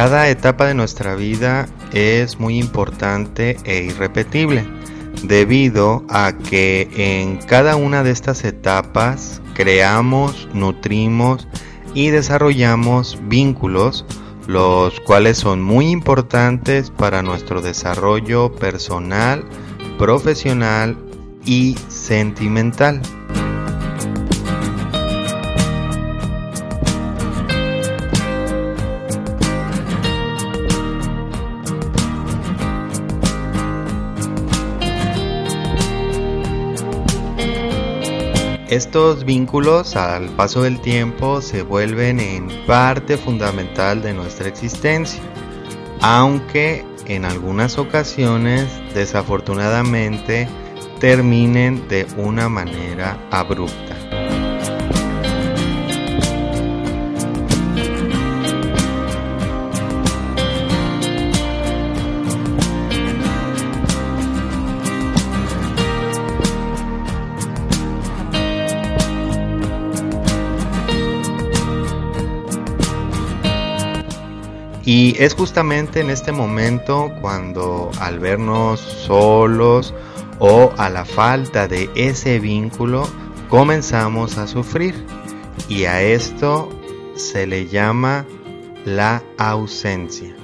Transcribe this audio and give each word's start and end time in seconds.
Cada 0.00 0.30
etapa 0.30 0.66
de 0.66 0.72
nuestra 0.72 1.14
vida 1.14 1.68
es 1.92 2.40
muy 2.40 2.56
importante 2.58 3.58
e 3.64 3.82
irrepetible, 3.82 4.64
debido 5.24 6.06
a 6.08 6.32
que 6.32 6.88
en 6.96 7.36
cada 7.36 7.76
una 7.76 8.02
de 8.02 8.10
estas 8.10 8.44
etapas 8.44 9.42
creamos, 9.52 10.48
nutrimos 10.54 11.46
y 11.92 12.08
desarrollamos 12.08 13.18
vínculos, 13.24 14.06
los 14.46 14.98
cuales 15.00 15.36
son 15.36 15.60
muy 15.60 15.90
importantes 15.90 16.90
para 16.90 17.20
nuestro 17.20 17.60
desarrollo 17.60 18.54
personal, 18.54 19.44
profesional 19.98 20.96
y 21.44 21.76
sentimental. 21.88 23.02
Estos 38.70 39.24
vínculos 39.24 39.96
al 39.96 40.28
paso 40.36 40.62
del 40.62 40.80
tiempo 40.80 41.42
se 41.42 41.62
vuelven 41.62 42.20
en 42.20 42.46
parte 42.68 43.16
fundamental 43.16 44.00
de 44.00 44.14
nuestra 44.14 44.46
existencia, 44.46 45.20
aunque 46.00 46.84
en 47.06 47.24
algunas 47.24 47.78
ocasiones 47.78 48.68
desafortunadamente 48.94 50.46
terminen 51.00 51.88
de 51.88 52.06
una 52.16 52.48
manera 52.48 53.18
abrupta. 53.32 53.99
Y 74.92 75.14
es 75.22 75.34
justamente 75.34 76.00
en 76.00 76.10
este 76.10 76.32
momento 76.32 77.12
cuando 77.20 77.92
al 78.00 78.18
vernos 78.18 78.80
solos 78.80 79.94
o 80.40 80.72
a 80.78 80.90
la 80.90 81.04
falta 81.04 81.68
de 81.68 81.88
ese 81.94 82.40
vínculo 82.40 83.06
comenzamos 83.48 84.36
a 84.36 84.48
sufrir. 84.48 84.96
Y 85.68 85.84
a 85.84 86.02
esto 86.02 86.68
se 87.14 87.46
le 87.46 87.68
llama 87.68 88.26
la 88.84 89.22
ausencia. 89.38 90.39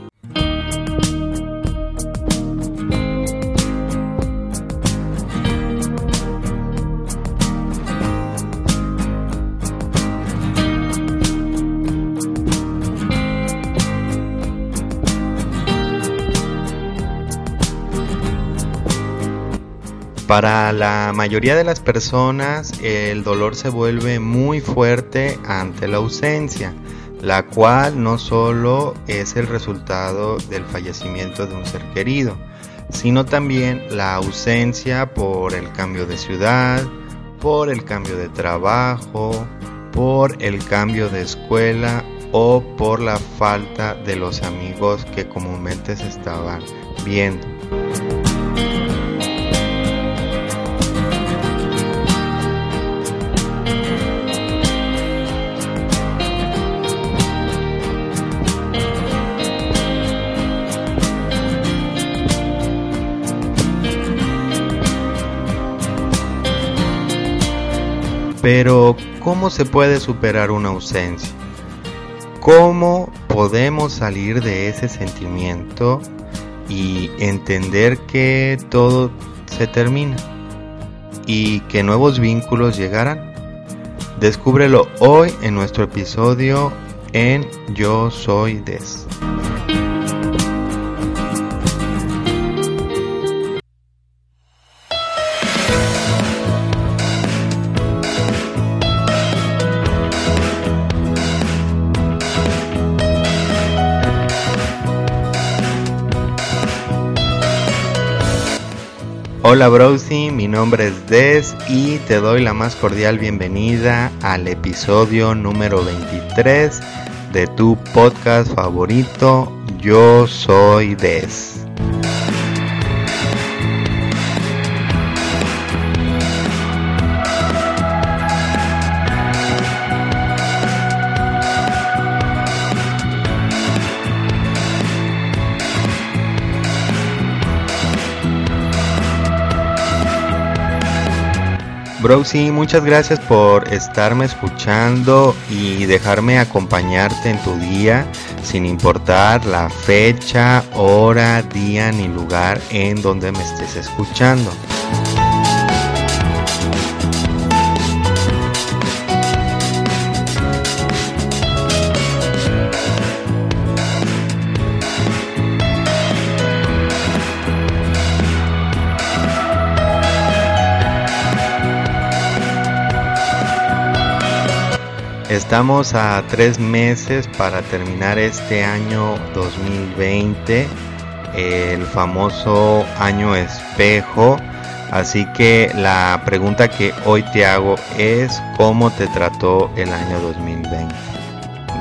Para 20.27 20.73
la 20.73 21.13
mayoría 21.15 21.55
de 21.55 21.63
las 21.63 21.79
personas 21.79 22.73
el 22.83 23.23
dolor 23.23 23.55
se 23.55 23.69
vuelve 23.69 24.19
muy 24.19 24.61
fuerte 24.61 25.39
ante 25.47 25.87
la 25.87 25.99
ausencia, 25.99 26.75
la 27.23 27.47
cual 27.47 28.03
no 28.03 28.19
solo 28.19 28.95
es 29.07 29.37
el 29.37 29.47
resultado 29.47 30.39
del 30.51 30.65
fallecimiento 30.65 31.47
de 31.47 31.55
un 31.55 31.65
ser 31.65 31.83
querido, 31.93 32.37
sino 32.91 33.25
también 33.25 33.97
la 33.97 34.17
ausencia 34.17 35.15
por 35.15 35.55
el 35.55 35.71
cambio 35.71 36.07
de 36.07 36.19
ciudad, 36.19 36.83
por 37.41 37.71
el 37.71 37.85
cambio 37.85 38.17
de 38.17 38.29
trabajo, 38.29 39.47
por 39.93 40.43
el 40.43 40.65
cambio 40.65 41.09
de 41.09 41.23
escuela 41.23 42.05
o 42.33 42.61
por 42.77 43.01
la 43.01 43.17
falta 43.17 43.95
de 43.95 44.17
los 44.17 44.43
amigos 44.43 45.05
que 45.15 45.29
comúnmente 45.29 45.95
se 45.95 46.09
estaban 46.09 46.63
viendo. 47.05 47.47
Pero, 68.47 68.95
¿cómo 69.25 69.51
se 69.51 69.65
puede 69.65 69.99
superar 69.99 70.53
una 70.53 70.69
ausencia? 70.69 71.35
¿Cómo 72.39 73.13
podemos 73.27 73.93
salir 73.93 74.41
de 74.41 74.69
ese 74.69 74.89
sentimiento 74.89 76.01
y 76.69 77.11
entender 77.19 77.99
que 78.07 78.57
todo 78.71 79.11
se 79.47 79.67
termina 79.67 80.15
y 81.27 81.59
que 81.63 81.83
nuevos 81.83 82.21
vínculos 82.21 82.77
llegarán? 82.77 83.35
Descúbrelo 84.21 84.87
hoy 85.01 85.35
en 85.43 85.57
nuestro 85.57 85.83
episodio 85.83 86.73
en 87.15 87.45
Yo 87.75 88.13
Soy 88.13 88.61
Des. 88.61 89.06
Hola 109.49 109.69
Browsy, 109.69 110.33
mi 110.33 110.49
nombre 110.49 110.89
es 110.89 111.07
Des 111.07 111.55
y 111.69 111.99
te 111.99 112.17
doy 112.17 112.43
la 112.43 112.53
más 112.53 112.75
cordial 112.75 113.21
bienvenida 113.21 114.11
al 114.21 114.49
episodio 114.49 115.37
número 115.37 115.85
23 115.85 116.81
de 117.33 117.47
tu 117.57 117.79
podcast 117.95 118.53
favorito, 118.53 119.53
Yo 119.79 120.27
Soy 120.27 120.97
Des. 120.97 121.65
Browsy, 142.07 142.53
muchas 142.53 142.85
gracias 142.85 143.19
por 143.19 143.67
estarme 143.75 144.27
escuchando 144.27 145.35
y 145.51 145.87
dejarme 145.87 146.39
acompañarte 146.39 147.31
en 147.31 147.43
tu 147.43 147.57
día, 147.57 148.07
sin 148.45 148.65
importar 148.65 149.45
la 149.45 149.69
fecha, 149.69 150.63
hora, 150.75 151.43
día 151.43 151.91
ni 151.91 152.07
lugar 152.07 152.61
en 152.71 153.03
donde 153.03 153.33
me 153.33 153.43
estés 153.43 153.75
escuchando. 153.75 154.53
Estamos 175.31 175.95
a 175.95 176.23
tres 176.29 176.61
meses 176.61 177.29
para 177.37 177.61
terminar 177.63 178.17
este 178.17 178.63
año 178.63 179.19
2020, 179.35 180.69
el 181.35 181.83
famoso 181.83 182.87
año 183.01 183.35
espejo. 183.35 184.37
Así 184.93 185.27
que 185.33 185.73
la 185.75 186.23
pregunta 186.25 186.69
que 186.69 186.95
hoy 187.05 187.25
te 187.33 187.45
hago 187.45 187.75
es 187.99 188.41
¿cómo 188.57 188.93
te 188.93 189.09
trató 189.09 189.69
el 189.77 189.93
año 189.93 190.21
2020? 190.21 190.95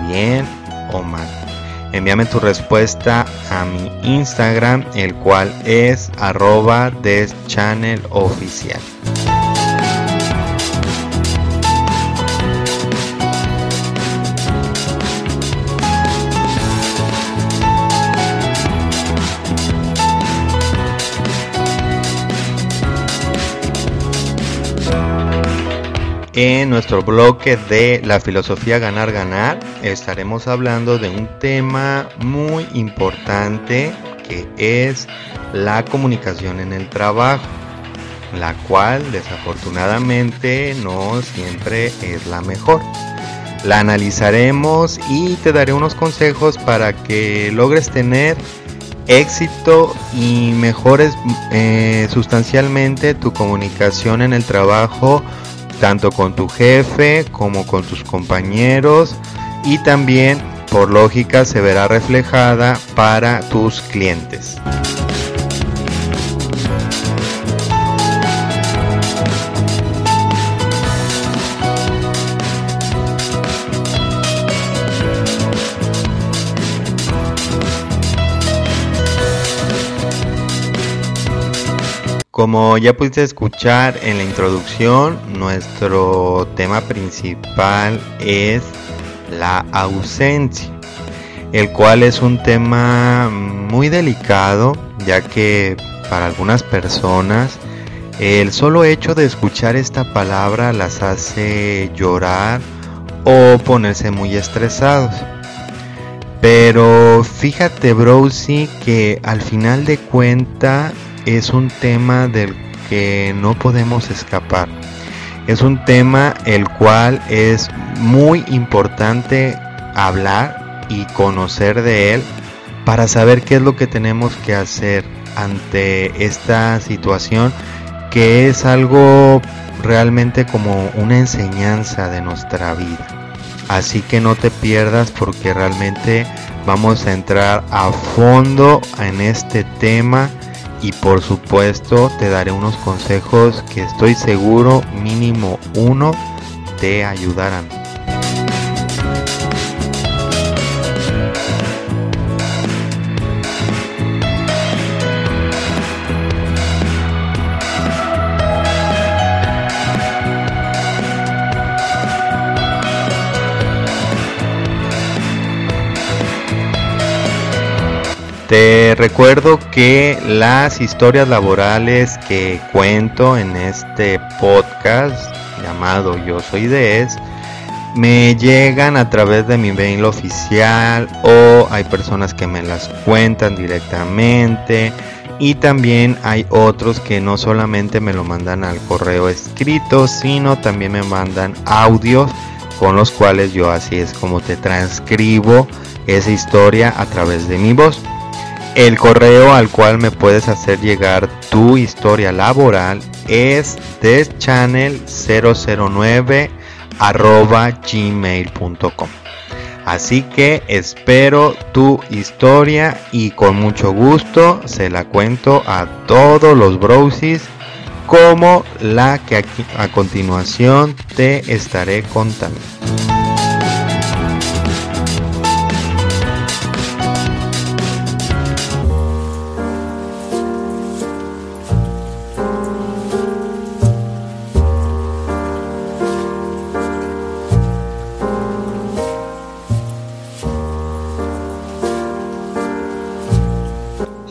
¿Bien 0.08 0.44
o 0.92 1.04
mal? 1.04 1.28
Envíame 1.92 2.26
tu 2.26 2.40
respuesta 2.40 3.28
a 3.52 3.64
mi 3.64 3.92
Instagram, 4.02 4.84
el 4.96 5.14
cual 5.14 5.54
es 5.66 6.10
arroba 6.18 6.92
oficial. 8.10 8.82
En 26.36 26.70
nuestro 26.70 27.02
bloque 27.02 27.56
de 27.56 28.02
la 28.04 28.20
filosofía 28.20 28.78
ganar 28.78 29.14
ganar 29.14 29.58
estaremos 29.82 30.48
hablando 30.48 30.98
de 30.98 31.10
un 31.10 31.30
tema 31.40 32.10
muy 32.20 32.68
importante 32.74 33.94
que 34.28 34.46
es 34.58 35.08
la 35.54 35.86
comunicación 35.86 36.60
en 36.60 36.74
el 36.74 36.90
trabajo, 36.90 37.46
la 38.38 38.54
cual 38.68 39.12
desafortunadamente 39.14 40.76
no 40.84 41.22
siempre 41.22 41.88
es 42.02 42.28
la 42.28 42.42
mejor. 42.42 42.82
La 43.64 43.80
analizaremos 43.80 45.00
y 45.10 45.36
te 45.36 45.54
daré 45.54 45.72
unos 45.72 45.96
consejos 45.96 46.58
para 46.58 46.92
que 46.94 47.50
logres 47.54 47.90
tener 47.90 48.36
éxito 49.08 49.96
y 50.14 50.52
mejores 50.52 51.14
eh, 51.52 52.08
sustancialmente 52.12 53.14
tu 53.14 53.32
comunicación 53.32 54.22
en 54.22 54.34
el 54.34 54.44
trabajo 54.44 55.24
tanto 55.80 56.12
con 56.12 56.36
tu 56.36 56.48
jefe 56.48 57.26
como 57.32 57.66
con 57.66 57.84
tus 57.84 58.04
compañeros 58.04 59.16
y 59.64 59.78
también 59.80 60.40
por 60.72 60.90
lógica 60.90 61.46
se 61.46 61.62
verá 61.62 61.88
reflejada 61.88 62.78
para 62.96 63.40
tus 63.50 63.82
clientes. 63.82 64.58
Como 82.36 82.78
ya 82.78 82.98
pudiste 82.98 83.24
escuchar 83.24 83.98
en 84.04 84.18
la 84.18 84.26
introducción, 84.26 85.18
nuestro 85.40 86.46
tema 86.58 86.82
principal 86.82 87.98
es 88.20 88.62
la 89.32 89.66
ausencia, 89.72 90.70
el 91.54 91.72
cual 91.72 92.04
es 92.04 92.22
un 92.22 92.44
tema 92.44 93.30
muy 93.32 93.88
delicado, 93.88 94.74
ya 95.06 95.22
que 95.22 95.78
para 96.10 96.26
algunas 96.26 96.62
personas 96.62 97.58
el 98.20 98.52
solo 98.52 98.84
hecho 98.84 99.16
de 99.16 99.24
escuchar 99.24 99.78
esta 99.78 100.12
palabra 100.12 100.74
las 100.74 101.02
hace 101.04 101.90
llorar 101.96 102.60
o 103.24 103.58
ponerse 103.60 104.12
muy 104.12 104.36
estresados. 104.36 105.16
Pero 106.42 107.24
fíjate, 107.24 107.94
Browsy, 107.94 108.68
que 108.84 109.22
al 109.24 109.42
final 109.42 109.86
de 109.86 109.98
cuenta 109.98 110.92
es 111.26 111.50
un 111.52 111.70
tema 111.70 112.28
del 112.28 112.56
que 112.90 113.34
no 113.36 113.58
podemos 113.58 114.10
escapar. 114.10 114.68
Es 115.48 115.62
un 115.62 115.84
tema 115.86 116.34
el 116.46 116.68
cual 116.68 117.22
es 117.30 117.70
muy 118.00 118.44
importante 118.48 119.58
hablar 119.96 120.82
y 120.90 121.06
conocer 121.06 121.82
de 121.82 122.16
él 122.16 122.24
para 122.86 123.08
saber 123.08 123.42
qué 123.42 123.56
es 123.56 123.62
lo 123.62 123.76
que 123.76 123.88
tenemos 123.88 124.36
que 124.38 124.56
hacer 124.56 125.04
ante 125.36 126.26
esta 126.26 126.80
situación 126.80 127.52
que 128.12 128.48
es 128.48 128.66
algo 128.66 129.42
realmente 129.84 130.46
como 130.46 130.90
una 130.96 131.18
enseñanza 131.18 132.08
de 132.10 132.22
nuestra 132.22 132.74
vida. 132.74 133.08
Así 133.68 134.02
que 134.02 134.22
no 134.22 134.36
te 134.36 134.52
pierdas 134.52 135.12
porque 135.12 135.54
realmente 135.54 136.26
vamos 136.66 137.06
a 137.06 137.14
entrar 137.14 137.64
a 137.72 137.92
fondo 137.92 138.82
en 139.00 139.22
este 139.22 139.64
tema 139.80 140.30
y 140.86 140.92
por 140.92 141.24
supuesto 141.24 142.12
te 142.20 142.30
daré 142.30 142.52
unos 142.52 142.76
consejos 142.78 143.64
que 143.74 143.82
estoy 143.82 144.14
seguro 144.14 144.84
mínimo 145.02 145.58
uno 145.76 146.12
te 146.80 147.04
ayudarán. 147.04 147.85
Te 168.48 168.94
recuerdo 168.96 169.60
que 169.72 170.20
las 170.28 170.80
historias 170.80 171.28
laborales 171.28 172.20
que 172.28 172.62
cuento 172.72 173.38
en 173.38 173.56
este 173.56 174.20
podcast 174.40 175.36
llamado 175.64 176.24
Yo 176.28 176.40
Soy 176.40 176.72
Es 176.72 177.16
me 177.96 178.36
llegan 178.36 178.98
a 178.98 179.10
través 179.10 179.48
de 179.48 179.58
mi 179.58 179.72
mail 179.72 180.06
oficial 180.06 181.08
o 181.24 181.68
hay 181.72 181.86
personas 181.86 182.36
que 182.36 182.46
me 182.46 182.62
las 182.62 182.88
cuentan 183.04 183.56
directamente 183.56 184.94
y 185.40 185.56
también 185.56 186.16
hay 186.22 186.46
otros 186.50 187.00
que 187.00 187.20
no 187.20 187.40
solamente 187.40 188.00
me 188.00 188.14
lo 188.14 188.24
mandan 188.24 188.64
al 188.64 188.78
correo 188.82 189.28
escrito 189.28 190.08
sino 190.08 190.60
también 190.60 190.92
me 190.92 191.02
mandan 191.02 191.56
audios 191.66 192.30
con 192.78 192.96
los 192.96 193.10
cuales 193.10 193.54
yo 193.54 193.72
así 193.72 193.96
es 193.96 194.14
como 194.14 194.40
te 194.40 194.56
transcribo 194.56 195.68
esa 196.06 196.30
historia 196.30 196.94
a 196.96 197.08
través 197.08 197.48
de 197.48 197.58
mi 197.58 197.74
voz. 197.74 198.00
El 198.76 198.98
correo 198.98 199.54
al 199.54 199.70
cual 199.70 200.00
me 200.00 200.12
puedes 200.12 200.50
hacer 200.50 200.82
llegar 200.82 201.30
tu 201.50 201.78
historia 201.78 202.34
laboral 202.34 203.00
es 203.30 203.78
deschannel009 204.02 206.50
gmail.com. 207.92 209.10
Así 209.86 210.24
que 210.24 210.62
espero 210.68 211.56
tu 211.72 212.02
historia 212.10 213.00
y 213.14 213.32
con 213.32 213.56
mucho 213.56 213.94
gusto 213.94 214.60
se 214.66 214.90
la 214.90 215.06
cuento 215.06 215.64
a 215.66 215.86
todos 216.06 216.58
los 216.58 216.78
browsies 216.78 217.44
como 218.08 218.66
la 218.82 219.20
que 219.20 219.38
aquí 219.38 219.66
a 219.78 219.88
continuación 219.88 220.98
te 221.16 221.54
estaré 221.54 222.04
contando. 222.04 222.60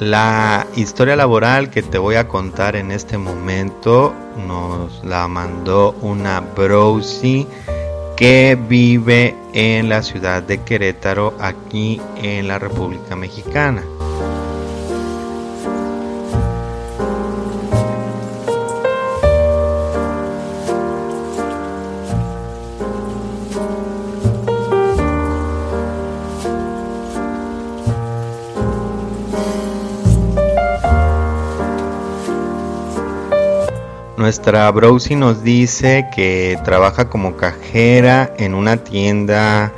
La 0.04 0.66
historia 0.76 1.16
laboral 1.16 1.70
que 1.70 1.80
te 1.80 1.96
voy 1.96 2.16
a 2.16 2.28
contar 2.28 2.76
en 2.76 2.90
este 2.90 3.16
momento 3.16 4.12
nos 4.46 5.02
la 5.02 5.26
mandó 5.28 5.96
una 6.02 6.40
Browsy 6.42 7.46
que 8.14 8.58
vive 8.68 9.34
en 9.54 9.88
la 9.88 10.02
ciudad 10.02 10.42
de 10.42 10.61
Querétaro, 10.62 11.32
aquí 11.40 12.02
en 12.16 12.49
la 12.49 12.58
República 12.58 13.16
Mexicana. 13.16 13.82
Nuestra 34.24 34.70
Browsy 34.70 35.16
nos 35.16 35.42
dice 35.42 36.06
que 36.16 36.58
trabaja 36.64 37.10
como 37.10 37.36
cajera 37.36 38.32
en 38.38 38.54
una 38.54 38.78
tienda 38.78 39.70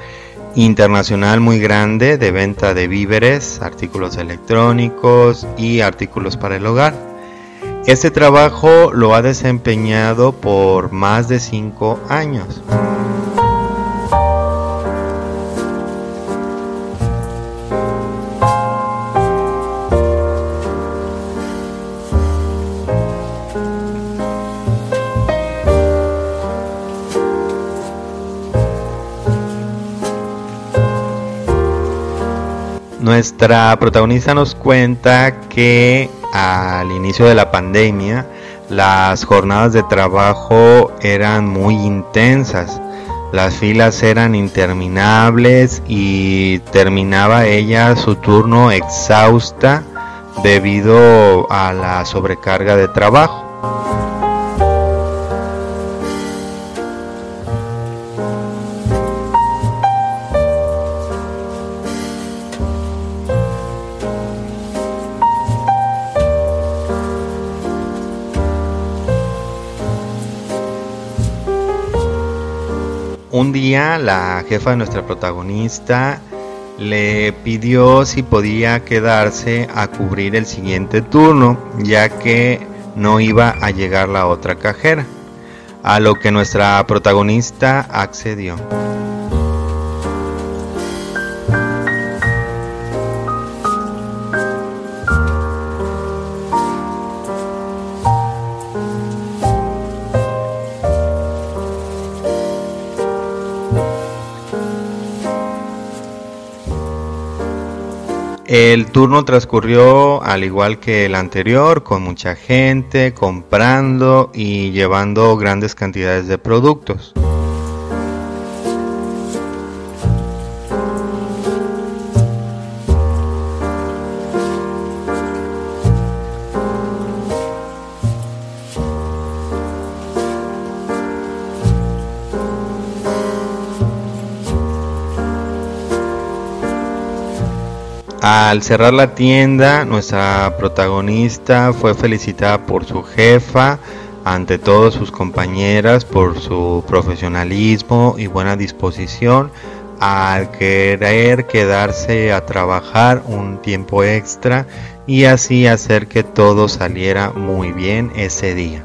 internacional 0.55 1.41
muy 1.41 1.59
grande 1.59 2.17
de 2.17 2.31
venta 2.31 2.73
de 2.73 2.87
víveres, 2.87 3.61
artículos 3.61 4.17
electrónicos 4.19 5.49
y 5.59 5.81
artículos 5.81 6.37
para 6.37 6.55
el 6.59 6.67
hogar. 6.67 6.95
Este 7.87 8.13
trabajo 8.13 8.93
lo 8.93 9.17
ha 9.17 9.23
desempeñado 9.23 10.31
por 10.31 10.93
más 10.93 11.27
de 11.27 11.41
5 11.41 11.99
años. 12.09 12.63
Nuestra 33.17 33.75
protagonista 33.81 34.35
nos 34.35 34.55
cuenta 34.55 35.41
que 35.49 36.11
al 36.35 36.93
inicio 36.93 37.25
de 37.25 37.35
la 37.35 37.51
pandemia 37.51 38.27
Las 38.69 39.25
jornadas 39.25 39.73
de 39.73 39.83
trabajo 39.85 40.93
eran 41.01 41.49
muy 41.49 41.77
intensas, 41.77 42.79
las 43.33 43.55
filas 43.55 44.03
eran 44.03 44.35
interminables 44.35 45.83
y 45.89 46.59
terminaba 46.73 47.47
ella 47.47 47.97
su 47.97 48.17
turno 48.17 48.71
exhausta 48.71 49.83
debido 50.43 51.51
a 51.51 51.73
la 51.73 52.05
sobrecarga 52.05 52.77
de 52.77 52.89
trabajo. 52.89 53.46
Un 73.37 73.53
día 73.53 73.99
la 73.99 74.43
jefa 74.49 74.71
de 74.71 74.77
nuestra 74.79 75.05
protagonista 75.05 76.23
le 76.79 77.35
pidió 77.45 78.07
si 78.07 78.23
podía 78.23 78.83
quedarse 78.83 79.69
a 79.75 79.89
cubrir 79.89 80.35
el 80.37 80.47
siguiente 80.47 81.03
turno, 81.03 81.59
ya 81.83 82.09
que 82.09 82.67
no 82.95 83.21
iba 83.21 83.51
a 83.61 83.71
llegar 83.73 84.09
la 84.09 84.27
otra 84.27 84.55
cajera, 84.55 85.05
a 85.83 86.01
lo 86.01 86.15
que 86.15 86.31
nuestra 86.31 86.83
protagonista 86.87 87.81
accedió. 87.81 88.57
El 108.47 108.87
turno 108.87 109.25
transcurrió 109.25 110.23
al 110.23 110.45
igual 110.45 110.79
que 110.79 111.07
el 111.07 111.17
anterior, 111.17 111.83
con 111.83 112.03
mucha 112.03 112.37
gente 112.37 113.13
comprando 113.13 114.31
y 114.33 114.71
llevando 114.71 115.37
grandes 115.37 115.75
cantidades 115.75 116.29
de 116.29 116.39
productos. 116.39 117.13
Al 138.29 138.61
cerrar 138.65 138.93
la 138.93 139.15
tienda, 139.15 139.85
nuestra 139.85 140.53
protagonista 140.59 141.73
fue 141.73 141.95
felicitada 141.95 142.67
por 142.67 142.85
su 142.85 143.05
jefa, 143.05 143.79
ante 144.25 144.59
todas 144.59 144.95
sus 144.95 145.13
compañeras, 145.13 146.05
por 146.05 146.41
su 146.41 146.83
profesionalismo 146.89 148.17
y 148.19 148.27
buena 148.27 148.57
disposición 148.57 149.53
al 150.01 150.51
querer 150.51 151.47
quedarse 151.47 152.33
a 152.33 152.45
trabajar 152.45 153.23
un 153.29 153.63
tiempo 153.63 154.03
extra 154.03 154.67
y 155.07 155.27
así 155.27 155.69
hacer 155.69 156.09
que 156.09 156.25
todo 156.25 156.69
saliera 156.69 157.31
muy 157.31 157.71
bien 157.71 158.11
ese 158.17 158.57
día. 158.57 158.83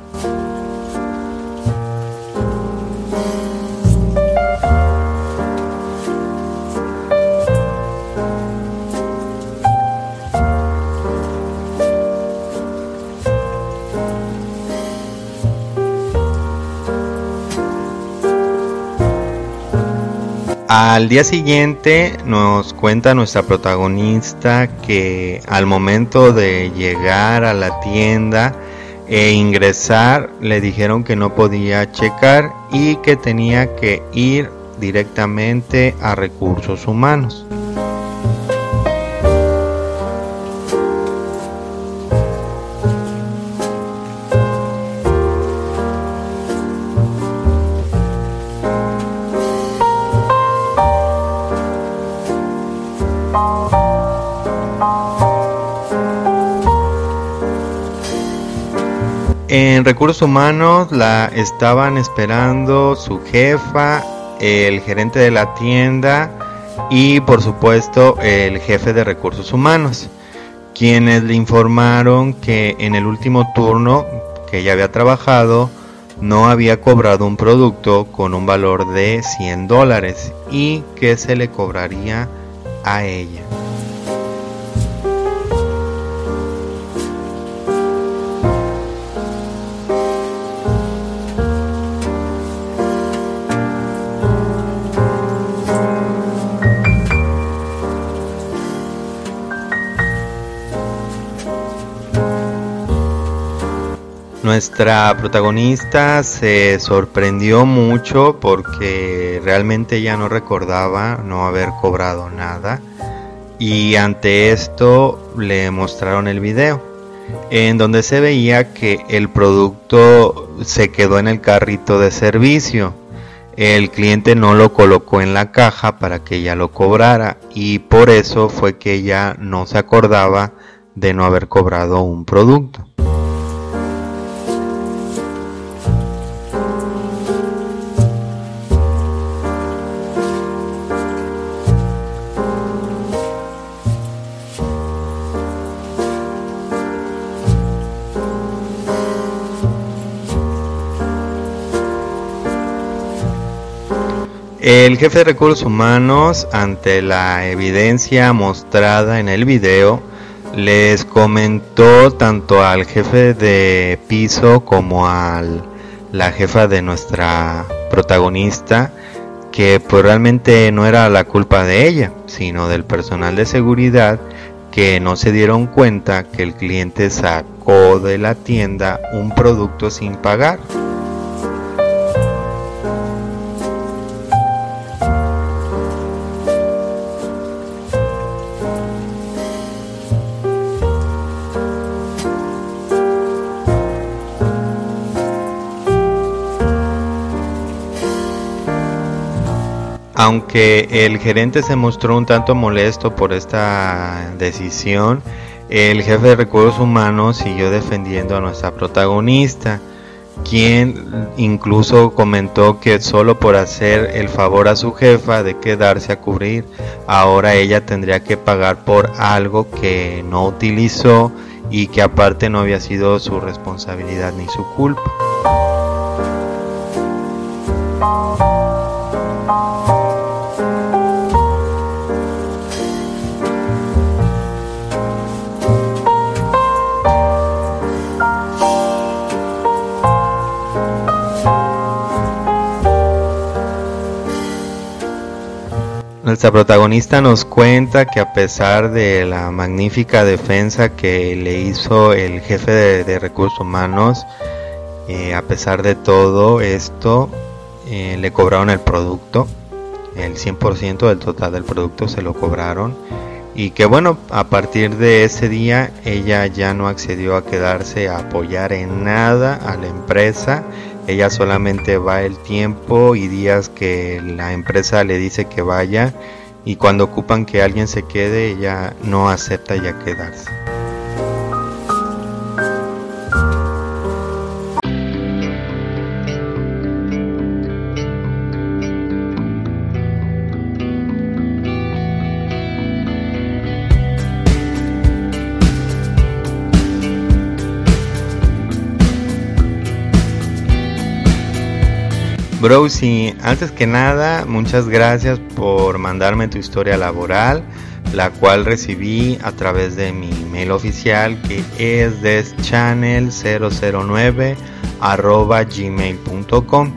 Al 20.83 21.09
día 21.09 21.23
siguiente 21.23 22.17
nos 22.25 22.73
cuenta 22.73 23.13
nuestra 23.13 23.43
protagonista 23.43 24.67
que 24.79 25.39
al 25.47 25.67
momento 25.67 26.33
de 26.33 26.71
llegar 26.75 27.43
a 27.45 27.53
la 27.53 27.79
tienda 27.81 28.55
e 29.07 29.29
ingresar 29.29 30.31
le 30.41 30.59
dijeron 30.59 31.03
que 31.03 31.15
no 31.15 31.35
podía 31.35 31.91
checar 31.91 32.51
y 32.71 32.95
que 32.95 33.15
tenía 33.15 33.75
que 33.75 34.01
ir 34.11 34.49
directamente 34.79 35.93
a 36.01 36.15
recursos 36.15 36.87
humanos. 36.87 37.45
Recursos 60.01 60.23
humanos 60.23 60.91
la 60.91 61.27
estaban 61.27 61.95
esperando 61.95 62.95
su 62.95 63.21
jefa, 63.23 64.03
el 64.39 64.81
gerente 64.81 65.19
de 65.19 65.29
la 65.29 65.53
tienda 65.53 66.31
y 66.89 67.19
por 67.19 67.43
supuesto 67.43 68.17
el 68.19 68.57
jefe 68.61 68.93
de 68.93 69.03
recursos 69.03 69.53
humanos, 69.53 70.09
quienes 70.73 71.21
le 71.21 71.35
informaron 71.35 72.33
que 72.33 72.75
en 72.79 72.95
el 72.95 73.05
último 73.05 73.53
turno 73.53 74.07
que 74.49 74.61
ella 74.61 74.73
había 74.73 74.91
trabajado 74.91 75.69
no 76.19 76.49
había 76.49 76.81
cobrado 76.81 77.27
un 77.27 77.37
producto 77.37 78.05
con 78.05 78.33
un 78.33 78.47
valor 78.47 78.91
de 78.93 79.21
100 79.21 79.67
dólares 79.67 80.33
y 80.49 80.81
que 80.95 81.15
se 81.15 81.35
le 81.35 81.49
cobraría 81.51 82.27
a 82.83 83.03
ella. 83.03 83.60
Nuestra 104.51 105.15
protagonista 105.17 106.21
se 106.23 106.77
sorprendió 106.81 107.65
mucho 107.65 108.37
porque 108.41 109.39
realmente 109.41 109.95
ella 109.95 110.17
no 110.17 110.27
recordaba 110.27 111.21
no 111.23 111.45
haber 111.45 111.69
cobrado 111.79 112.29
nada 112.29 112.81
y 113.59 113.95
ante 113.95 114.51
esto 114.51 115.33
le 115.37 115.71
mostraron 115.71 116.27
el 116.27 116.41
video 116.41 116.83
en 117.49 117.77
donde 117.77 118.03
se 118.03 118.19
veía 118.19 118.73
que 118.73 119.05
el 119.07 119.29
producto 119.29 120.53
se 120.65 120.91
quedó 120.91 121.17
en 121.17 121.29
el 121.29 121.39
carrito 121.39 121.97
de 121.97 122.11
servicio. 122.11 122.93
El 123.55 123.89
cliente 123.89 124.35
no 124.35 124.53
lo 124.53 124.73
colocó 124.73 125.21
en 125.21 125.33
la 125.33 125.53
caja 125.53 125.97
para 125.97 126.25
que 126.25 126.35
ella 126.35 126.55
lo 126.55 126.73
cobrara 126.73 127.37
y 127.55 127.79
por 127.79 128.09
eso 128.09 128.49
fue 128.49 128.77
que 128.77 128.95
ella 128.95 129.33
no 129.39 129.65
se 129.65 129.77
acordaba 129.77 130.51
de 130.95 131.13
no 131.13 131.23
haber 131.23 131.47
cobrado 131.47 132.01
un 132.01 132.25
producto. 132.25 132.85
El 154.71 154.97
jefe 154.97 155.17
de 155.17 155.23
recursos 155.25 155.63
humanos, 155.65 156.47
ante 156.53 157.01
la 157.01 157.45
evidencia 157.49 158.31
mostrada 158.31 159.19
en 159.19 159.27
el 159.27 159.43
video, 159.43 160.01
les 160.55 161.03
comentó 161.03 162.11
tanto 162.11 162.63
al 162.63 162.85
jefe 162.85 163.33
de 163.33 163.99
piso 164.07 164.61
como 164.61 165.09
a 165.09 165.43
la 166.13 166.31
jefa 166.31 166.69
de 166.69 166.81
nuestra 166.81 167.65
protagonista 167.89 168.93
que 169.51 169.81
pues 169.81 170.03
realmente 170.03 170.71
no 170.71 170.85
era 170.85 171.09
la 171.09 171.25
culpa 171.25 171.65
de 171.65 171.89
ella, 171.89 172.13
sino 172.27 172.69
del 172.69 172.85
personal 172.85 173.35
de 173.35 173.45
seguridad 173.45 174.21
que 174.71 175.01
no 175.01 175.17
se 175.17 175.33
dieron 175.33 175.67
cuenta 175.67 176.23
que 176.23 176.43
el 176.43 176.53
cliente 176.53 177.09
sacó 177.09 177.99
de 177.99 178.17
la 178.17 178.35
tienda 178.35 179.01
un 179.11 179.35
producto 179.35 179.91
sin 179.91 180.15
pagar. 180.15 180.59
Aunque 200.23 200.87
el 201.03 201.17
gerente 201.17 201.63
se 201.63 201.75
mostró 201.75 202.15
un 202.15 202.27
tanto 202.27 202.53
molesto 202.53 203.15
por 203.15 203.33
esta 203.33 204.31
decisión, 204.37 205.23
el 205.67 206.03
jefe 206.03 206.27
de 206.27 206.35
recursos 206.35 206.79
humanos 206.79 207.37
siguió 207.37 207.71
defendiendo 207.71 208.37
a 208.37 208.39
nuestra 208.39 208.69
protagonista, 208.69 209.81
quien 210.47 211.27
incluso 211.37 212.11
comentó 212.11 212.79
que 212.79 213.01
solo 213.01 213.39
por 213.39 213.55
hacer 213.55 214.11
el 214.13 214.29
favor 214.29 214.67
a 214.67 214.75
su 214.75 214.93
jefa 214.93 215.41
de 215.41 215.57
quedarse 215.57 216.11
a 216.11 216.19
cubrir, 216.19 216.65
ahora 217.07 217.55
ella 217.55 217.83
tendría 217.83 218.23
que 218.23 218.37
pagar 218.37 218.85
por 218.85 219.11
algo 219.17 219.71
que 219.71 220.23
no 220.29 220.45
utilizó 220.45 221.31
y 221.71 221.87
que 221.87 222.03
aparte 222.03 222.47
no 222.47 222.59
había 222.59 222.79
sido 222.79 223.17
su 223.19 223.39
responsabilidad 223.39 224.33
ni 224.33 224.47
su 224.49 224.63
culpa. 224.75 225.01
Nuestra 246.41 246.63
protagonista 246.63 247.21
nos 247.21 247.45
cuenta 247.45 248.07
que 248.07 248.19
a 248.19 248.33
pesar 248.33 248.89
de 248.89 249.27
la 249.27 249.51
magnífica 249.51 250.25
defensa 250.25 250.89
que 250.89 251.35
le 251.35 251.59
hizo 251.61 252.13
el 252.13 252.41
jefe 252.41 252.71
de, 253.03 253.19
recursos 253.19 253.59
humanos, 253.59 254.25
eh, 255.07 255.35
a 255.35 255.43
pesar 255.43 255.83
de 255.83 255.93
todo 255.93 256.59
esto, 256.59 257.29
eh, 257.91 258.17
le 258.19 258.31
cobraron 258.31 258.71
el 258.71 258.79
producto, 258.79 259.47
el 260.15 260.35
100% 260.35 261.09
del 261.09 261.19
total 261.19 261.51
del 261.51 261.63
producto 261.63 262.07
se 262.07 262.23
lo 262.23 262.33
cobraron. 262.33 262.95
Y 263.53 263.69
que 263.69 263.85
bueno, 263.85 264.17
a 264.31 264.45
partir 264.45 264.95
de 264.95 265.23
ese 265.25 265.47
día 265.47 265.91
ella 266.05 266.47
ya 266.47 266.73
no 266.73 266.87
accedió 266.87 267.35
a 267.35 267.45
quedarse 267.45 268.09
a 268.09 268.17
apoyar 268.17 268.73
en 268.73 269.03
nada 269.03 269.59
a 269.63 269.77
la 269.77 269.85
empresa 269.85 270.63
ella 271.07 271.29
solamente 271.29 271.97
va 271.97 272.21
el 272.21 272.37
tiempo 272.37 273.15
y 273.15 273.27
días 273.27 273.69
que 273.69 274.21
la 274.21 274.53
empresa 274.53 275.03
le 275.03 275.17
dice 275.17 275.45
que 275.45 275.61
vaya 275.61 276.13
y 276.65 276.75
cuando 276.75 277.05
ocupan 277.05 277.45
que 277.45 277.61
alguien 277.61 277.87
se 277.87 278.03
quede 278.03 278.51
ella 278.51 278.93
no 279.03 279.29
acepta 279.29 279.75
ya 279.75 279.97
quedarse. 279.99 280.49
Browsy, 302.61 303.35
antes 303.41 303.71
que 303.71 303.87
nada, 303.87 304.45
muchas 304.45 304.87
gracias 304.87 305.39
por 305.55 305.97
mandarme 305.97 306.47
tu 306.47 306.59
historia 306.59 306.95
laboral, 306.95 307.63
la 308.13 308.29
cual 308.29 308.65
recibí 308.65 309.39
a 309.43 309.51
través 309.51 309.95
de 309.95 310.13
mi 310.13 310.29
mail 310.51 310.69
oficial 310.69 311.41
que 311.41 311.63
es 311.79 312.21
deschannel009 312.21 314.55
gmail.com. 315.75 316.91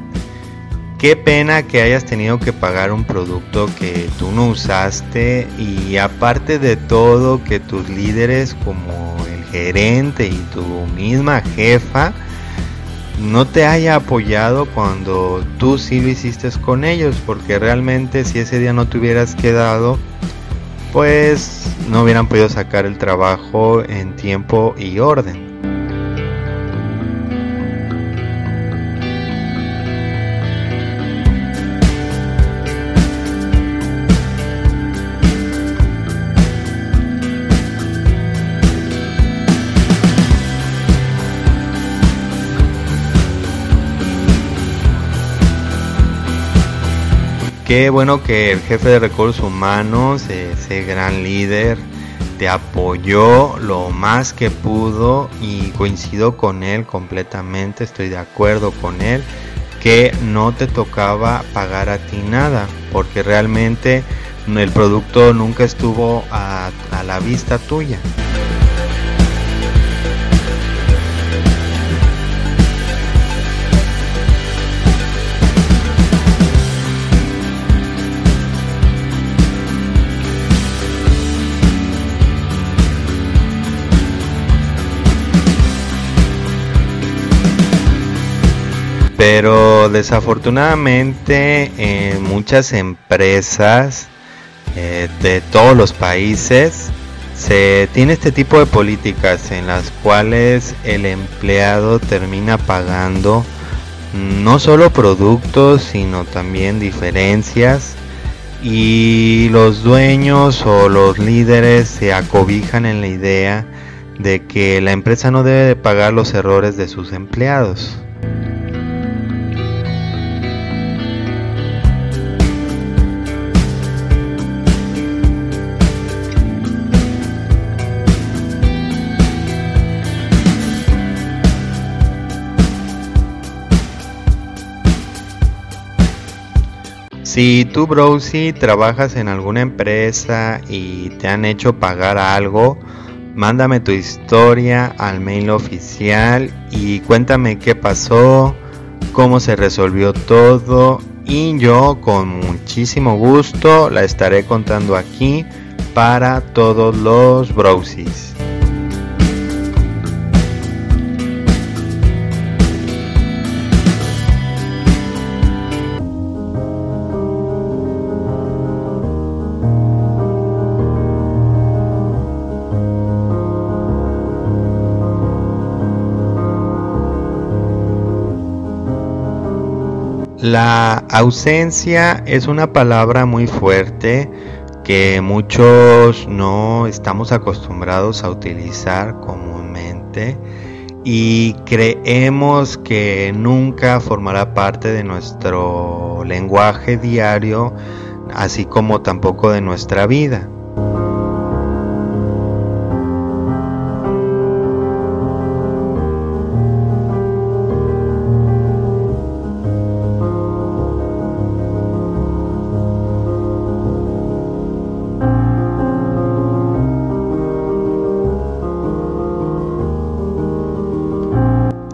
Qué 0.98 1.16
pena 1.16 1.62
que 1.62 1.80
hayas 1.80 2.04
tenido 2.04 2.38
que 2.38 2.52
pagar 2.52 2.92
un 2.92 3.04
producto 3.04 3.70
que 3.78 4.06
tú 4.18 4.32
no 4.32 4.48
usaste 4.48 5.48
y 5.58 5.96
aparte 5.96 6.58
de 6.58 6.76
todo 6.76 7.42
que 7.42 7.58
tus 7.58 7.88
líderes 7.88 8.54
como 8.66 9.16
el 9.32 9.42
gerente 9.44 10.26
y 10.26 10.36
tu 10.52 10.62
misma 10.94 11.40
jefa 11.40 12.12
no 13.20 13.46
te 13.46 13.66
haya 13.66 13.96
apoyado 13.96 14.66
cuando 14.66 15.44
tú 15.58 15.78
sí 15.78 16.00
lo 16.00 16.08
hiciste 16.08 16.50
con 16.60 16.84
ellos, 16.84 17.16
porque 17.26 17.58
realmente 17.58 18.24
si 18.24 18.40
ese 18.40 18.58
día 18.58 18.72
no 18.72 18.86
te 18.86 18.98
hubieras 18.98 19.34
quedado, 19.34 19.98
pues 20.92 21.68
no 21.88 22.02
hubieran 22.02 22.28
podido 22.28 22.48
sacar 22.48 22.86
el 22.86 22.98
trabajo 22.98 23.82
en 23.82 24.14
tiempo 24.16 24.74
y 24.78 24.98
orden. 24.98 25.43
Qué 47.66 47.88
bueno 47.88 48.22
que 48.22 48.52
el 48.52 48.60
jefe 48.60 48.90
de 48.90 48.98
recursos 48.98 49.42
humanos, 49.42 50.28
ese 50.28 50.84
gran 50.84 51.22
líder, 51.22 51.78
te 52.38 52.46
apoyó 52.46 53.56
lo 53.58 53.88
más 53.88 54.34
que 54.34 54.50
pudo 54.50 55.30
y 55.40 55.70
coincido 55.70 56.36
con 56.36 56.62
él 56.62 56.84
completamente, 56.84 57.82
estoy 57.82 58.10
de 58.10 58.18
acuerdo 58.18 58.70
con 58.70 59.00
él, 59.00 59.22
que 59.82 60.12
no 60.24 60.52
te 60.52 60.66
tocaba 60.66 61.42
pagar 61.54 61.88
a 61.88 61.96
ti 61.96 62.18
nada, 62.18 62.66
porque 62.92 63.22
realmente 63.22 64.04
el 64.46 64.70
producto 64.70 65.32
nunca 65.32 65.64
estuvo 65.64 66.22
a, 66.30 66.70
a 66.92 67.02
la 67.02 67.18
vista 67.18 67.56
tuya. 67.56 67.98
Pero 89.26 89.88
desafortunadamente 89.88 91.72
en 91.78 92.22
muchas 92.24 92.74
empresas 92.74 94.08
eh, 94.76 95.08
de 95.22 95.40
todos 95.40 95.74
los 95.74 95.94
países 95.94 96.90
se 97.34 97.88
tiene 97.94 98.12
este 98.12 98.32
tipo 98.32 98.58
de 98.58 98.66
políticas 98.66 99.50
en 99.50 99.66
las 99.66 99.90
cuales 100.02 100.74
el 100.84 101.06
empleado 101.06 102.00
termina 102.00 102.58
pagando 102.58 103.46
no 104.12 104.58
solo 104.58 104.90
productos 104.90 105.84
sino 105.84 106.26
también 106.26 106.78
diferencias 106.78 107.94
y 108.62 109.48
los 109.52 109.82
dueños 109.82 110.66
o 110.66 110.90
los 110.90 111.18
líderes 111.18 111.88
se 111.88 112.12
acobijan 112.12 112.84
en 112.84 113.00
la 113.00 113.06
idea 113.06 113.66
de 114.18 114.44
que 114.44 114.82
la 114.82 114.92
empresa 114.92 115.30
no 115.30 115.44
debe 115.44 115.62
de 115.62 115.76
pagar 115.76 116.12
los 116.12 116.34
errores 116.34 116.76
de 116.76 116.88
sus 116.88 117.14
empleados. 117.14 117.96
Si 137.34 137.64
tú, 137.64 137.88
Browsy, 137.88 138.52
trabajas 138.52 139.16
en 139.16 139.26
alguna 139.26 139.60
empresa 139.60 140.60
y 140.68 141.08
te 141.18 141.26
han 141.26 141.44
hecho 141.44 141.80
pagar 141.80 142.16
algo, 142.16 142.78
mándame 143.34 143.80
tu 143.80 143.90
historia 143.90 144.94
al 144.98 145.18
mail 145.18 145.50
oficial 145.50 146.52
y 146.70 147.00
cuéntame 147.00 147.58
qué 147.58 147.74
pasó, 147.74 148.54
cómo 149.12 149.40
se 149.40 149.56
resolvió 149.56 150.12
todo 150.12 151.00
y 151.24 151.58
yo 151.58 151.98
con 152.00 152.28
muchísimo 152.28 153.16
gusto 153.16 153.90
la 153.90 154.04
estaré 154.04 154.44
contando 154.44 154.94
aquí 154.94 155.44
para 155.92 156.40
todos 156.40 156.96
los 156.96 157.52
browsies. 157.52 158.32
La 180.44 180.96
ausencia 181.08 182.22
es 182.26 182.48
una 182.48 182.74
palabra 182.74 183.24
muy 183.24 183.46
fuerte 183.46 184.30
que 184.84 185.22
muchos 185.22 186.28
no 186.28 186.86
estamos 186.86 187.32
acostumbrados 187.32 188.24
a 188.24 188.28
utilizar 188.28 189.20
comúnmente 189.20 190.36
y 191.02 191.54
creemos 191.64 192.76
que 192.76 193.32
nunca 193.34 194.00
formará 194.00 194.52
parte 194.52 194.92
de 194.92 195.02
nuestro 195.02 196.24
lenguaje 196.26 196.98
diario, 196.98 197.72
así 198.34 198.66
como 198.66 199.00
tampoco 199.00 199.50
de 199.50 199.62
nuestra 199.62 200.06
vida. 200.06 200.50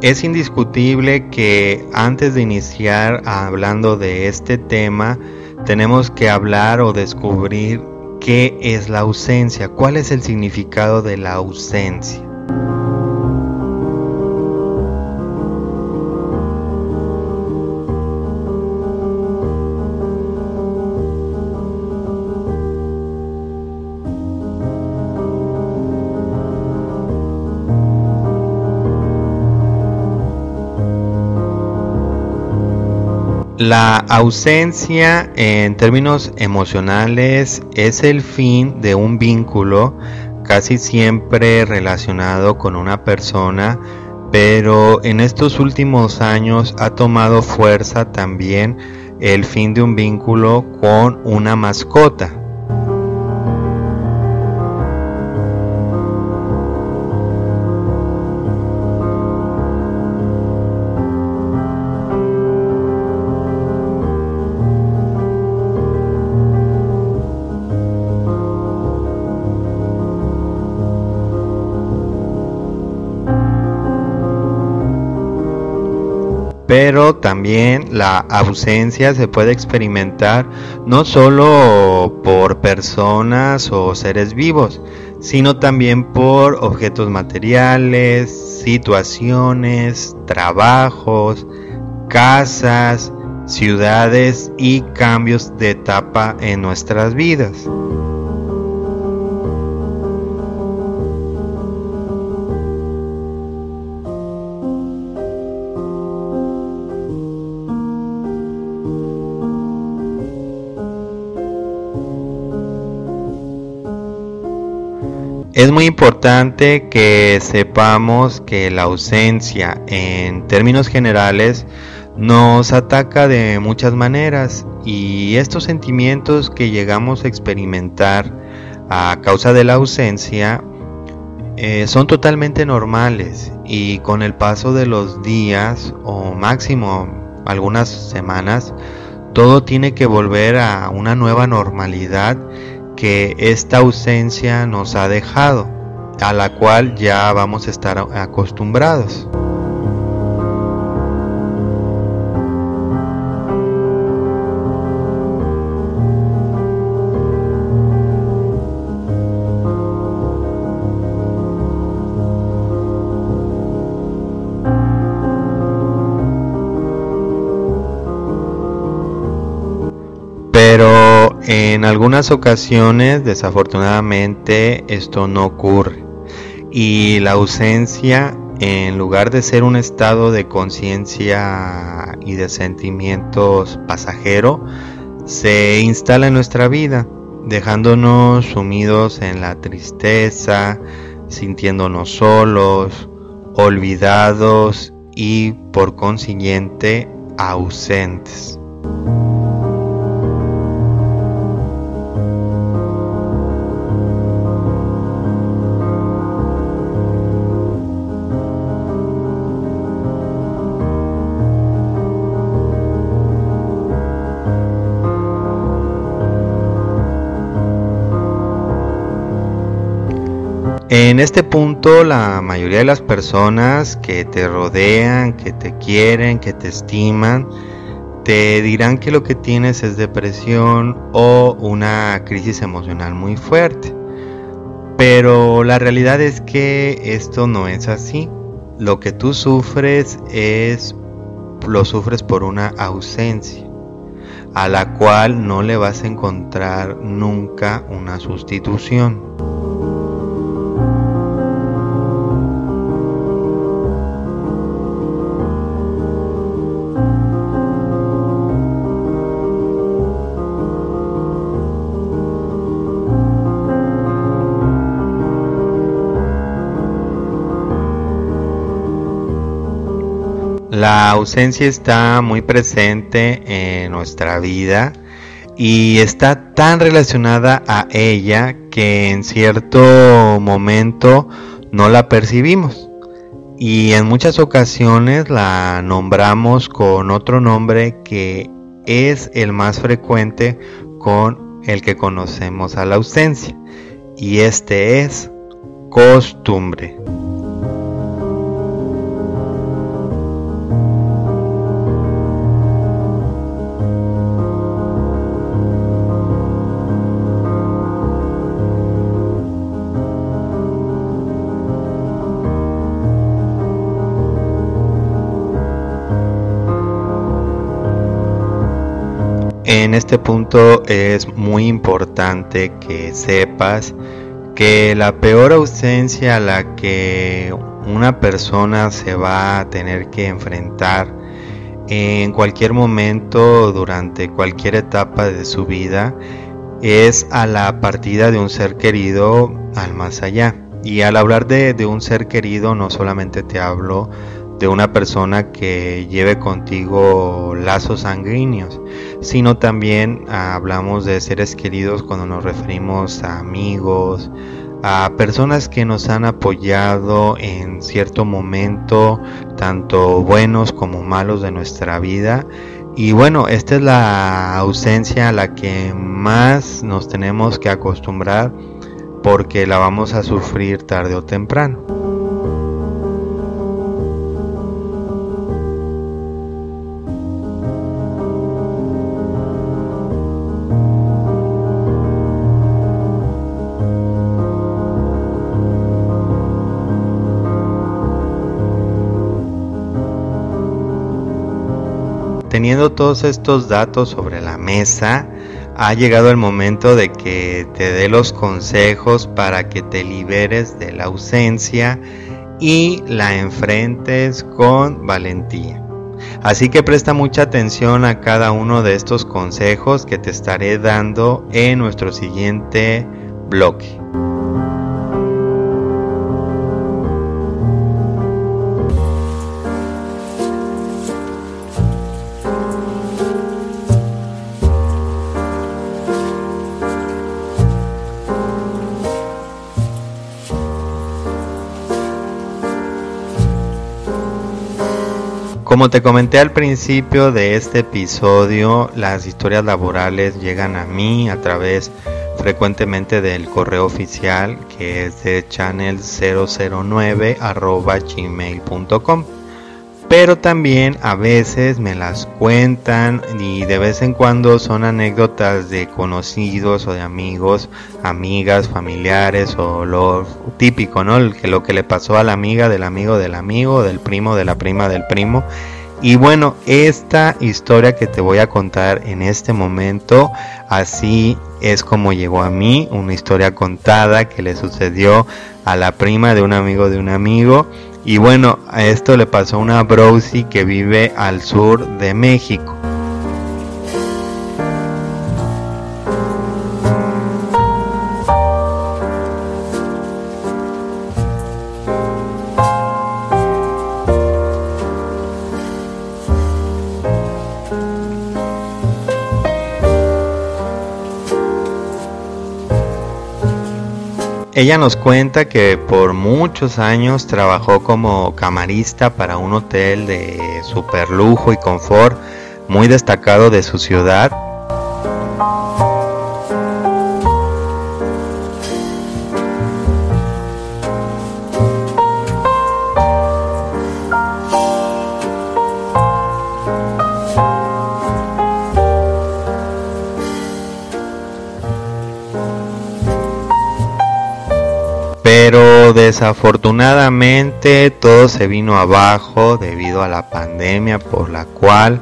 Es 0.02 0.24
indiscutible 0.24 1.28
que 1.28 1.86
antes 1.92 2.34
de 2.34 2.40
iniciar 2.40 3.20
hablando 3.26 3.98
de 3.98 4.28
este 4.28 4.56
tema, 4.56 5.18
tenemos 5.66 6.10
que 6.10 6.30
hablar 6.30 6.80
o 6.80 6.94
descubrir 6.94 7.82
qué 8.18 8.56
es 8.62 8.88
la 8.88 9.00
ausencia, 9.00 9.68
cuál 9.68 9.98
es 9.98 10.10
el 10.10 10.22
significado 10.22 11.02
de 11.02 11.18
la 11.18 11.34
ausencia. 11.34 12.26
La 33.61 33.99
ausencia 33.99 35.31
en 35.37 35.77
términos 35.77 36.33
emocionales 36.38 37.62
es 37.75 38.03
el 38.05 38.23
fin 38.23 38.81
de 38.81 38.94
un 38.94 39.18
vínculo 39.18 39.99
casi 40.44 40.79
siempre 40.79 41.66
relacionado 41.66 42.57
con 42.57 42.75
una 42.75 43.05
persona, 43.05 43.79
pero 44.33 45.05
en 45.05 45.20
estos 45.20 45.61
últimos 45.61 46.23
años 46.23 46.75
ha 46.79 46.94
tomado 46.94 47.42
fuerza 47.42 48.11
también 48.11 48.79
el 49.20 49.44
fin 49.44 49.75
de 49.75 49.83
un 49.83 49.94
vínculo 49.94 50.64
con 50.81 51.20
una 51.25 51.55
mascota. 51.55 52.39
También 77.16 77.88
la 77.90 78.18
ausencia 78.18 79.14
se 79.14 79.29
puede 79.29 79.53
experimentar 79.53 80.49
no 80.87 81.05
solo 81.05 82.20
por 82.23 82.61
personas 82.61 83.70
o 83.73 83.94
seres 83.94 84.35
vivos, 84.35 84.81
sino 85.20 85.59
también 85.59 86.12
por 86.12 86.57
objetos 86.57 87.11
materiales, 87.11 88.62
situaciones, 88.64 90.16
trabajos, 90.27 91.46
casas, 92.09 93.12
ciudades 93.46 94.53
y 94.59 94.81
cambios 94.94 95.57
de 95.59 95.70
etapa 95.70 96.37
en 96.40 96.62
nuestras 96.62 97.14
vidas. 97.14 97.68
Es 115.61 115.70
muy 115.70 115.85
importante 115.85 116.88
que 116.88 117.38
sepamos 117.42 118.40
que 118.40 118.70
la 118.70 118.85
ausencia 118.85 119.79
en 119.88 120.46
términos 120.46 120.88
generales 120.88 121.66
nos 122.16 122.73
ataca 122.73 123.29
de 123.29 123.61
muchas 123.61 123.92
maneras 123.92 124.66
y 124.87 125.37
estos 125.37 125.64
sentimientos 125.64 126.49
que 126.49 126.70
llegamos 126.70 127.25
a 127.25 127.29
experimentar 127.29 128.35
a 128.88 129.18
causa 129.23 129.53
de 129.53 129.64
la 129.64 129.75
ausencia 129.75 130.64
eh, 131.59 131.87
son 131.87 132.07
totalmente 132.07 132.64
normales 132.64 133.53
y 133.66 133.99
con 133.99 134.23
el 134.23 134.35
paso 134.35 134.73
de 134.73 134.87
los 134.87 135.20
días 135.20 135.92
o 136.05 136.33
máximo 136.33 137.07
algunas 137.44 137.90
semanas 137.90 138.73
todo 139.35 139.62
tiene 139.62 139.92
que 139.92 140.07
volver 140.07 140.57
a 140.57 140.88
una 140.88 141.14
nueva 141.16 141.46
normalidad 141.46 142.38
que 143.00 143.34
esta 143.38 143.78
ausencia 143.78 144.66
nos 144.66 144.94
ha 144.94 145.08
dejado, 145.08 145.66
a 146.20 146.34
la 146.34 146.50
cual 146.50 146.96
ya 146.96 147.32
vamos 147.32 147.66
a 147.66 147.70
estar 147.70 147.96
acostumbrados. 147.98 149.26
En 171.52 171.84
algunas 171.84 172.30
ocasiones, 172.30 173.24
desafortunadamente, 173.24 174.84
esto 174.86 175.26
no 175.26 175.46
ocurre. 175.46 176.04
Y 176.70 177.18
la 177.18 177.32
ausencia, 177.32 178.38
en 178.60 178.96
lugar 178.96 179.30
de 179.30 179.42
ser 179.42 179.64
un 179.64 179.74
estado 179.74 180.30
de 180.30 180.46
conciencia 180.46 182.16
y 182.24 182.34
de 182.34 182.48
sentimientos 182.48 183.80
pasajero, 183.88 184.64
se 185.24 185.80
instala 185.80 186.28
en 186.28 186.34
nuestra 186.34 186.68
vida, 186.68 187.08
dejándonos 187.46 188.46
sumidos 188.46 189.20
en 189.20 189.40
la 189.40 189.60
tristeza, 189.60 190.78
sintiéndonos 191.26 192.10
solos, 192.10 193.08
olvidados 193.56 194.94
y 195.16 195.54
por 195.72 195.96
consiguiente 195.96 197.08
ausentes. 197.38 198.60
En 221.20 221.24
este 221.24 221.42
punto 221.42 222.02
la 222.02 222.40
mayoría 222.40 222.78
de 222.78 222.87
las 222.87 223.02
personas 223.02 223.98
que 223.98 224.24
te 224.24 224.48
rodean, 224.48 225.35
que 225.35 225.52
te 225.52 225.76
quieren, 225.76 226.38
que 226.38 226.54
te 226.54 226.68
estiman, 226.68 227.46
te 228.24 228.62
dirán 228.62 228.96
que 228.96 229.11
lo 229.11 229.22
que 229.22 229.35
tienes 229.35 229.83
es 229.83 229.98
depresión 229.98 230.96
o 231.12 231.54
una 231.61 232.22
crisis 232.24 232.62
emocional 232.62 233.14
muy 233.14 233.37
fuerte. 233.37 233.94
Pero 234.96 235.62
la 235.62 235.78
realidad 235.78 236.22
es 236.22 236.40
que 236.40 236.98
esto 237.04 237.46
no 237.46 237.68
es 237.68 237.88
así. 237.88 238.30
Lo 238.78 238.98
que 238.98 239.12
tú 239.12 239.35
sufres 239.35 240.18
es 240.30 240.96
lo 241.68 241.85
sufres 241.85 242.22
por 242.22 242.44
una 242.44 242.68
ausencia 242.78 243.68
a 244.54 244.70
la 244.70 244.94
cual 244.94 245.46
no 245.46 245.61
le 245.61 245.76
vas 245.76 246.02
a 246.02 246.06
encontrar 246.06 246.96
nunca 246.96 247.85
una 247.90 248.18
sustitución. 248.18 249.49
La 270.81 271.11
ausencia 271.11 271.66
está 271.66 272.23
muy 272.23 272.40
presente 272.40 273.43
en 273.85 273.93
nuestra 273.93 274.38
vida 274.38 274.95
y 275.55 275.99
está 275.99 276.55
tan 276.55 276.81
relacionada 276.81 277.62
a 277.69 277.87
ella 277.90 278.57
que 278.71 279.11
en 279.11 279.23
cierto 279.23 280.38
momento 280.40 281.29
no 281.71 281.90
la 281.90 282.09
percibimos 282.09 282.88
y 283.59 283.93
en 283.93 284.07
muchas 284.07 284.38
ocasiones 284.38 285.29
la 285.29 285.83
nombramos 285.85 286.71
con 286.71 287.11
otro 287.11 287.43
nombre 287.43 287.99
que 288.03 288.49
es 288.87 289.31
el 289.35 289.53
más 289.53 289.81
frecuente 289.81 290.59
con 290.99 291.61
el 291.66 291.83
que 291.83 291.97
conocemos 291.97 292.77
a 292.77 292.87
la 292.87 292.95
ausencia 292.95 293.55
y 294.16 294.38
este 294.38 295.03
es 295.03 295.31
costumbre. 295.90 296.97
Este 320.11 320.25
punto 320.25 320.83
es 320.87 321.33
muy 321.37 321.68
importante 321.68 322.73
que 322.81 323.14
sepas 323.14 323.94
que 324.57 324.96
la 324.96 325.20
peor 325.20 325.53
ausencia 325.53 326.35
a 326.35 326.40
la 326.40 326.75
que 326.75 327.55
una 327.87 328.18
persona 328.18 328.90
se 328.90 329.14
va 329.14 329.61
a 329.61 329.70
tener 329.70 330.11
que 330.11 330.27
enfrentar 330.27 331.14
en 331.87 332.33
cualquier 332.33 332.73
momento 332.73 333.70
durante 333.70 334.29
cualquier 334.29 334.75
etapa 334.75 335.27
de 335.27 335.44
su 335.44 335.64
vida 335.64 336.12
es 336.83 337.29
a 337.31 337.46
la 337.46 337.81
partida 337.81 338.33
de 338.33 338.40
un 338.40 338.51
ser 338.51 338.77
querido 338.79 339.53
al 339.77 339.94
más 339.94 340.23
allá. 340.23 340.57
Y 340.83 341.03
al 341.03 341.16
hablar 341.16 341.46
de, 341.46 341.73
de 341.73 341.87
un 341.87 342.01
ser 342.01 342.27
querido 342.27 342.75
no 342.75 342.90
solamente 342.90 343.44
te 343.44 343.61
hablo 343.61 344.11
de 344.61 344.68
una 344.68 344.92
persona 344.92 345.53
que 345.53 346.07
lleve 346.11 346.38
contigo 346.38 347.55
lazos 347.57 348.01
sanguíneos, 348.01 348.79
sino 349.23 349.57
también 349.57 350.27
ah, 350.29 350.55
hablamos 350.55 351.07
de 351.07 351.18
seres 351.23 351.57
queridos 351.57 352.03
cuando 352.03 352.27
nos 352.27 352.44
referimos 352.44 353.25
a 353.25 353.38
amigos, 353.38 354.31
a 354.83 355.12
personas 355.16 355.70
que 355.70 355.87
nos 355.87 356.11
han 356.11 356.27
apoyado 356.27 357.37
en 357.38 357.81
cierto 357.81 358.27
momento, 358.27 359.18
tanto 359.57 360.23
buenos 360.23 360.73
como 360.73 361.03
malos 361.03 361.40
de 361.40 361.51
nuestra 361.51 361.99
vida. 361.99 362.46
Y 362.96 363.12
bueno, 363.12 363.49
esta 363.49 363.77
es 363.77 363.83
la 363.83 364.59
ausencia 364.59 365.31
a 365.31 365.33
la 365.33 365.55
que 365.55 365.94
más 365.94 366.83
nos 366.83 367.09
tenemos 367.09 367.59
que 367.59 367.70
acostumbrar 367.70 368.53
porque 369.23 369.66
la 369.66 369.79
vamos 369.79 370.12
a 370.12 370.23
sufrir 370.23 370.83
tarde 370.83 371.14
o 371.14 371.25
temprano. 371.25 372.10
Teniendo 392.61 392.92
todos 392.92 393.25
estos 393.25 393.70
datos 393.70 394.11
sobre 394.11 394.42
la 394.42 394.59
mesa, 394.59 395.27
ha 395.77 395.94
llegado 395.94 396.31
el 396.31 396.37
momento 396.37 396.94
de 396.94 397.11
que 397.11 397.66
te 397.73 397.90
dé 397.90 398.11
los 398.11 398.35
consejos 398.35 399.27
para 399.29 399.70
que 399.70 399.81
te 399.81 400.05
liberes 400.05 400.79
de 400.79 400.92
la 400.92 401.05
ausencia 401.05 401.99
y 402.61 403.03
la 403.07 403.38
enfrentes 403.38 404.44
con 404.44 405.07
valentía. 405.07 405.83
Así 406.42 406.68
que 406.68 406.83
presta 406.83 407.14
mucha 407.14 407.40
atención 407.40 408.05
a 408.05 408.20
cada 408.20 408.53
uno 408.53 408.83
de 408.83 408.94
estos 408.94 409.25
consejos 409.25 410.05
que 410.05 410.18
te 410.18 410.29
estaré 410.29 410.77
dando 410.77 411.49
en 411.53 411.79
nuestro 411.79 412.12
siguiente 412.12 413.07
bloque. 413.49 413.99
Como 435.81 435.88
te 435.88 436.03
comenté 436.03 436.38
al 436.38 436.53
principio 436.53 437.33
de 437.33 437.57
este 437.57 437.79
episodio, 437.79 438.90
las 438.95 439.25
historias 439.25 439.64
laborales 439.64 440.38
llegan 440.38 440.77
a 440.77 440.85
mí 440.85 441.31
a 441.31 441.40
través 441.40 441.90
frecuentemente 442.37 443.23
del 443.23 443.49
correo 443.49 443.87
oficial 443.87 444.59
que 444.77 445.07
es 445.07 445.25
de 445.25 445.49
channel009 445.49 448.14
gmail.com 448.14 449.25
pero 450.11 450.37
también 450.37 450.99
a 451.03 451.14
veces 451.14 451.79
me 451.79 451.94
las 451.94 452.27
cuentan 452.27 453.23
y 453.38 453.64
de 453.64 453.79
vez 453.79 454.03
en 454.03 454.12
cuando 454.12 454.59
son 454.59 454.83
anécdotas 454.83 455.70
de 455.70 455.87
conocidos 455.87 456.88
o 456.88 456.92
de 456.92 457.01
amigos, 457.01 457.68
amigas, 458.03 458.68
familiares 458.68 459.55
o 459.57 459.85
lo 459.85 460.27
típico, 460.57 461.05
¿no? 461.05 461.20
Lo 461.20 461.62
que 461.62 461.73
le 461.73 461.85
pasó 461.85 462.18
a 462.18 462.25
la 462.25 462.33
amiga 462.33 462.68
del 462.68 462.83
amigo 462.83 463.18
del 463.18 463.37
amigo, 463.37 463.85
del 463.85 464.01
primo 464.01 464.35
de 464.35 464.44
la 464.44 464.59
prima 464.59 464.88
del 464.88 465.07
primo. 465.07 465.44
Y 466.03 466.16
bueno, 466.16 466.57
esta 466.66 467.37
historia 467.38 467.94
que 467.94 468.09
te 468.09 468.20
voy 468.20 468.38
a 468.38 468.49
contar 468.49 469.03
en 469.07 469.23
este 469.23 469.53
momento, 469.53 470.33
así 470.68 471.38
es 471.61 471.85
como 471.85 472.12
llegó 472.12 472.42
a 472.42 472.51
mí, 472.51 472.88
una 472.90 473.14
historia 473.14 473.55
contada 473.55 474.25
que 474.25 474.42
le 474.42 474.57
sucedió 474.57 475.25
a 475.64 475.77
la 475.77 475.92
prima 475.92 476.35
de 476.35 476.42
un 476.42 476.53
amigo 476.53 476.90
de 476.90 476.99
un 476.99 477.11
amigo 477.11 477.68
y 478.04 478.18
bueno, 478.18 478.58
a 478.68 478.84
esto 478.84 479.16
le 479.16 479.26
pasó 479.26 479.56
a 479.56 479.60
una 479.60 479.82
Browsy 479.82 480.44
que 480.44 480.64
vive 480.64 481.12
al 481.16 481.42
sur 481.42 481.86
de 481.98 482.14
México. 482.14 482.80
Ella 504.61 504.77
nos 504.77 504.94
cuenta 504.94 505.46
que 505.46 505.79
por 505.79 506.12
muchos 506.12 506.79
años 506.79 507.27
trabajó 507.27 507.83
como 507.83 508.37
camarista 508.37 509.09
para 509.09 509.38
un 509.38 509.55
hotel 509.55 510.07
de 510.07 510.38
super 510.64 511.09
lujo 511.09 511.55
y 511.55 511.57
confort 511.57 512.18
muy 512.68 512.87
destacado 512.87 513.49
de 513.49 513.62
su 513.62 513.79
ciudad 513.79 514.49
desafortunadamente 536.11 537.88
todo 537.92 538.29
se 538.29 538.49
vino 538.49 538.77
abajo 538.81 539.59
debido 539.59 540.03
a 540.03 540.09
la 540.09 540.29
pandemia 540.29 540.99
por 540.99 541.31
la 541.31 541.44
cual 541.44 542.01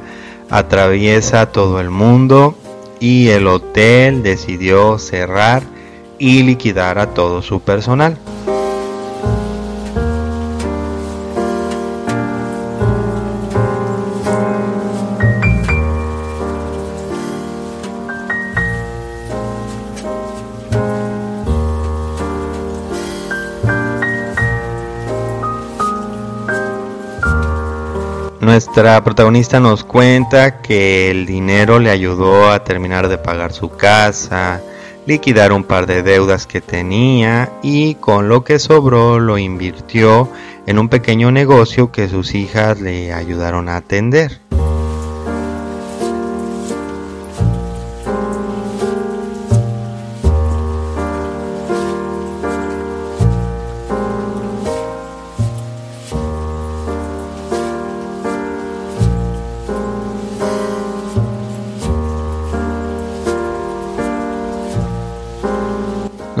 atraviesa 0.49 1.51
todo 1.51 1.79
el 1.79 1.91
mundo 1.91 2.55
y 2.99 3.27
el 3.27 3.45
hotel 3.45 4.23
decidió 4.23 4.97
cerrar 4.97 5.61
y 6.17 6.41
liquidar 6.41 6.97
a 6.97 7.13
todo 7.13 7.43
su 7.43 7.59
personal. 7.59 8.17
Nuestra 28.69 29.03
protagonista 29.03 29.59
nos 29.59 29.83
cuenta 29.83 30.61
que 30.61 31.09
el 31.09 31.25
dinero 31.25 31.79
le 31.79 31.89
ayudó 31.89 32.51
a 32.51 32.63
terminar 32.63 33.07
de 33.07 33.17
pagar 33.17 33.51
su 33.51 33.71
casa, 33.71 34.61
liquidar 35.07 35.53
un 35.53 35.63
par 35.63 35.87
de 35.87 36.03
deudas 36.03 36.45
que 36.45 36.61
tenía 36.61 37.51
y 37.63 37.95
con 37.95 38.29
lo 38.29 38.43
que 38.43 38.59
sobró 38.59 39.19
lo 39.19 39.39
invirtió 39.39 40.29
en 40.67 40.77
un 40.77 40.87
pequeño 40.87 41.31
negocio 41.31 41.91
que 41.91 42.07
sus 42.09 42.35
hijas 42.35 42.79
le 42.79 43.11
ayudaron 43.11 43.69
a 43.69 43.77
atender. 43.77 44.39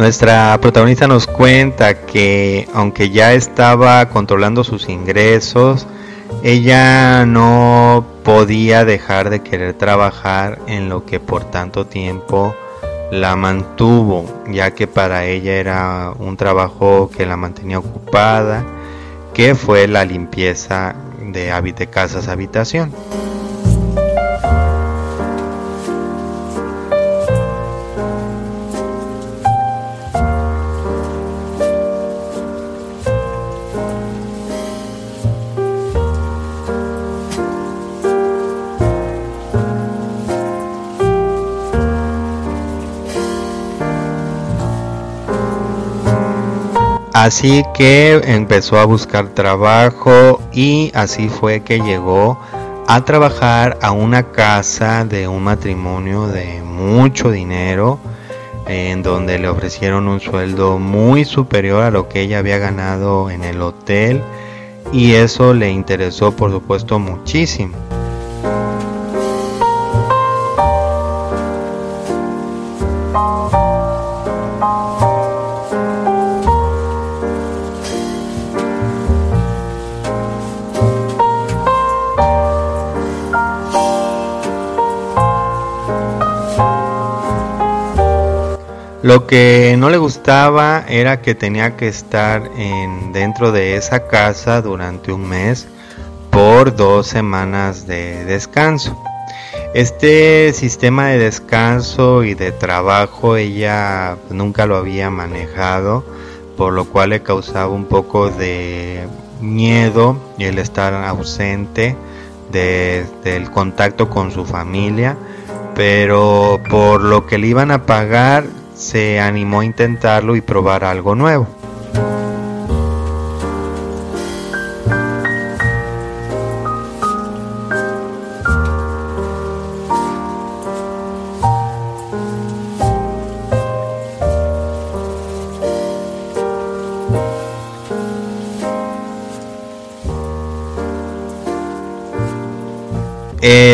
Nuestra 0.09 0.57
protagonista 0.59 1.07
nos 1.07 1.27
cuenta 1.27 2.07
que 2.07 2.67
aunque 2.73 3.11
ya 3.11 3.33
estaba 3.33 4.09
controlando 4.09 4.63
sus 4.63 4.89
ingresos, 4.89 5.85
ella 6.41 7.27
no 7.27 8.07
podía 8.23 8.85
dejar 8.85 9.29
de 9.29 9.41
querer 9.43 9.75
trabajar 9.75 10.57
en 10.65 10.89
lo 10.89 11.05
que 11.05 11.19
por 11.19 11.43
tanto 11.43 11.85
tiempo 11.85 12.55
la 13.11 13.35
mantuvo, 13.35 14.25
ya 14.49 14.71
que 14.71 14.87
para 14.87 15.25
ella 15.25 15.53
era 15.53 16.13
un 16.17 16.37
trabajo 16.37 17.11
que 17.15 17.27
la 17.27 17.37
mantenía 17.37 17.77
ocupada, 17.77 18.65
que 19.35 19.53
fue 19.53 19.87
la 19.87 20.05
limpieza 20.05 20.95
de, 21.21 21.51
de 21.77 21.87
casas 21.87 22.29
habitación. 22.29 22.91
Así 47.21 47.65
que 47.73 48.21
empezó 48.23 48.79
a 48.79 48.85
buscar 48.85 49.27
trabajo 49.33 50.39
y 50.53 50.89
así 50.95 51.27
fue 51.27 51.59
que 51.59 51.81
llegó 51.81 52.39
a 52.87 53.03
trabajar 53.03 53.77
a 53.81 53.91
una 53.91 54.31
casa 54.31 55.03
de 55.03 55.27
un 55.27 55.43
matrimonio 55.43 56.27
de 56.27 56.61
mucho 56.61 57.29
dinero, 57.29 57.99
en 58.67 59.03
donde 59.03 59.37
le 59.37 59.49
ofrecieron 59.49 60.07
un 60.07 60.21
sueldo 60.21 60.79
muy 60.79 61.25
superior 61.25 61.83
a 61.83 61.91
lo 61.91 62.07
que 62.07 62.21
ella 62.21 62.39
había 62.39 62.57
ganado 62.57 63.29
en 63.29 63.43
el 63.43 63.61
hotel 63.61 64.21
y 64.93 65.15
eso 65.15 65.53
le 65.53 65.69
interesó 65.71 66.33
por 66.33 66.51
supuesto 66.51 66.99
muchísimo. 66.99 67.98
Lo 89.09 89.25
que 89.25 89.75
no 89.75 89.89
le 89.89 89.97
gustaba 89.97 90.85
era 90.87 91.19
que 91.19 91.33
tenía 91.33 91.75
que 91.75 91.87
estar 91.87 92.43
en, 92.55 93.11
dentro 93.11 93.51
de 93.51 93.75
esa 93.75 94.05
casa 94.05 94.61
durante 94.61 95.11
un 95.11 95.27
mes 95.27 95.67
por 96.29 96.75
dos 96.75 97.07
semanas 97.07 97.87
de 97.87 98.23
descanso. 98.25 98.95
Este 99.73 100.53
sistema 100.53 101.07
de 101.07 101.17
descanso 101.17 102.23
y 102.23 102.35
de 102.35 102.51
trabajo 102.51 103.35
ella 103.35 104.15
nunca 104.29 104.67
lo 104.67 104.77
había 104.77 105.09
manejado, 105.09 106.05
por 106.55 106.73
lo 106.73 106.85
cual 106.85 107.09
le 107.09 107.23
causaba 107.23 107.69
un 107.69 107.85
poco 107.85 108.29
de 108.29 109.07
miedo 109.41 110.17
el 110.37 110.59
estar 110.59 110.93
ausente 110.93 111.95
del 112.51 113.49
contacto 113.49 114.07
con 114.07 114.29
su 114.29 114.45
familia, 114.45 115.17
pero 115.73 116.61
por 116.69 117.01
lo 117.01 117.25
que 117.25 117.39
le 117.39 117.47
iban 117.47 117.71
a 117.71 117.87
pagar 117.87 118.59
se 118.79 119.19
animó 119.19 119.59
a 119.59 119.65
intentarlo 119.65 120.35
y 120.35 120.41
probar 120.41 120.85
algo 120.85 121.13
nuevo. 121.13 121.58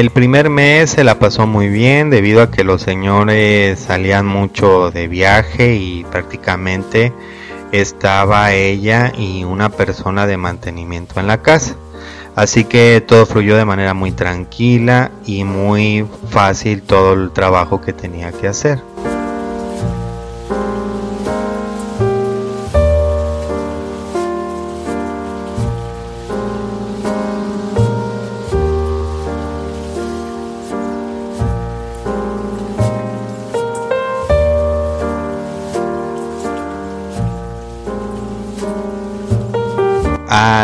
El 0.06 0.12
primer 0.12 0.52
mes 0.52 0.92
se 0.92 1.04
la 1.04 1.18
pasó 1.18 1.48
muy 1.48 1.68
bien 1.68 2.12
debido 2.12 2.44
a 2.44 2.52
que 2.52 2.64
los 2.64 2.84
señores 2.84 3.80
salían 3.80 4.28
mucho 4.28 4.92
de 4.92 5.08
viaje 5.08 5.78
y 5.78 6.04
prácticamente 6.04 7.12
estaba 7.72 8.54
ella 8.54 9.12
y 9.18 9.46
una 9.46 9.70
persona 9.70 10.28
de 10.28 10.38
mantenimiento 10.38 11.20
en 11.20 11.26
la 11.26 11.42
casa. 11.42 11.76
Así 12.36 12.66
que 12.66 13.04
todo 13.04 13.26
fluyó 13.26 13.58
de 13.58 13.66
manera 13.66 13.96
muy 13.96 14.12
tranquila 14.12 15.10
y 15.26 15.44
muy 15.44 16.06
fácil 16.30 16.84
todo 16.84 17.14
el 17.14 17.32
trabajo 17.32 17.82
que 17.82 17.92
tenía 17.92 18.32
que 18.32 18.48
hacer. 18.48 18.84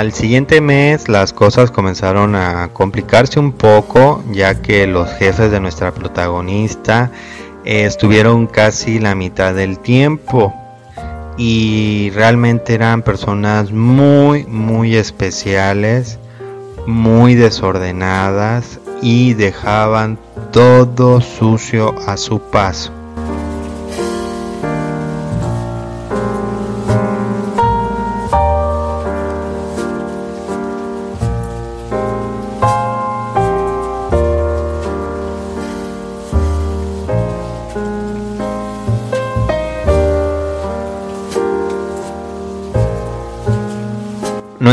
Al 0.02 0.14
siguiente 0.14 0.62
mes 0.62 1.10
las 1.10 1.32
cosas 1.32 1.70
comenzaron 1.70 2.36
a 2.36 2.70
complicarse 2.74 3.40
un 3.40 3.52
poco 3.52 4.24
ya 4.32 4.60
que 4.60 4.88
los 4.88 5.08
jefes 5.12 5.52
de 5.52 5.60
nuestra 5.60 5.94
protagonista 5.94 7.12
estuvieron 7.66 8.48
casi 8.48 8.98
la 8.98 9.14
mitad 9.14 9.54
del 9.54 9.78
tiempo 9.78 10.56
y 11.38 12.10
realmente 12.16 12.74
eran 12.74 13.04
personas 13.04 13.72
muy 13.72 14.44
muy 14.46 14.96
especiales, 14.96 16.18
muy 16.88 17.36
desordenadas 17.36 18.80
y 19.04 19.36
dejaban 19.36 20.18
todo 20.52 21.22
sucio 21.22 21.94
a 22.08 22.18
su 22.18 22.40
paso. 22.42 22.92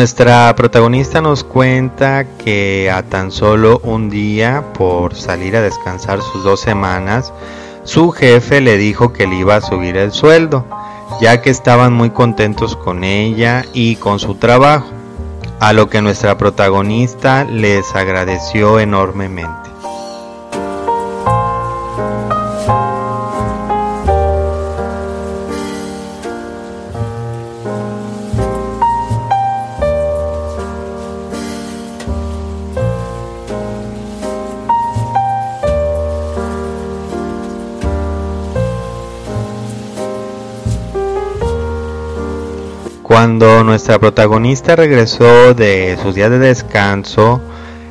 Nuestra 0.09 0.55
protagonista 0.57 1.21
nos 1.21 1.45
cuenta 1.45 2.25
que 2.39 2.91
a 2.91 3.03
tan 3.03 3.31
solo 3.31 3.79
un 3.85 4.09
día 4.09 4.65
por 4.73 5.15
salir 5.15 5.55
a 5.55 5.61
descansar 5.61 6.23
sus 6.23 6.43
dos 6.43 6.63
semanas, 6.63 7.31
su 7.85 8.11
jefe 8.11 8.63
le 8.63 8.79
dijo 8.79 9.13
que 9.13 9.27
le 9.27 9.37
iba 9.37 9.57
a 9.57 9.61
subir 9.61 9.99
el 9.99 10.13
sueldo, 10.13 10.65
ya 11.21 11.43
que 11.43 11.51
estaban 11.51 11.93
muy 11.93 12.09
contentos 12.09 12.75
con 12.75 13.05
ella 13.05 13.67
y 13.75 13.97
con 13.97 14.19
su 14.19 14.37
trabajo, 14.37 14.87
a 15.61 15.75
lo 15.75 15.91
que 15.91 16.01
nuestra 16.01 16.39
protagonista 16.39 17.45
les 17.45 17.95
agradeció 17.95 18.81
enormemente. 18.81 19.68
Cuando 43.19 43.65
nuestra 43.65 43.99
protagonista 43.99 44.77
regresó 44.77 45.53
de 45.53 45.99
sus 46.01 46.15
días 46.15 46.31
de 46.31 46.39
descanso, 46.39 47.41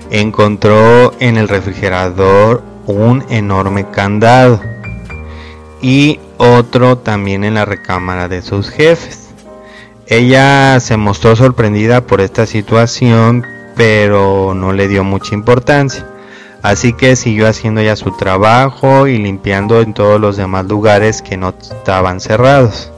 encontró 0.09 1.13
en 1.19 1.35
el 1.35 1.49
refrigerador 1.49 2.63
un 2.85 3.25
enorme 3.27 3.91
candado 3.91 4.61
y 5.81 6.21
otro 6.37 6.99
también 6.99 7.43
en 7.43 7.55
la 7.55 7.65
recámara 7.65 8.29
de 8.29 8.41
sus 8.41 8.69
jefes. 8.69 9.31
Ella 10.05 10.79
se 10.79 10.95
mostró 10.95 11.35
sorprendida 11.35 12.07
por 12.07 12.21
esta 12.21 12.45
situación, 12.45 13.45
pero 13.75 14.53
no 14.55 14.71
le 14.71 14.87
dio 14.87 15.03
mucha 15.03 15.35
importancia. 15.35 16.07
Así 16.61 16.93
que 16.93 17.17
siguió 17.17 17.49
haciendo 17.49 17.81
ya 17.81 17.97
su 17.97 18.15
trabajo 18.15 19.07
y 19.07 19.17
limpiando 19.17 19.81
en 19.81 19.93
todos 19.93 20.21
los 20.21 20.37
demás 20.37 20.67
lugares 20.67 21.21
que 21.21 21.35
no 21.35 21.49
estaban 21.49 22.21
cerrados. 22.21 22.93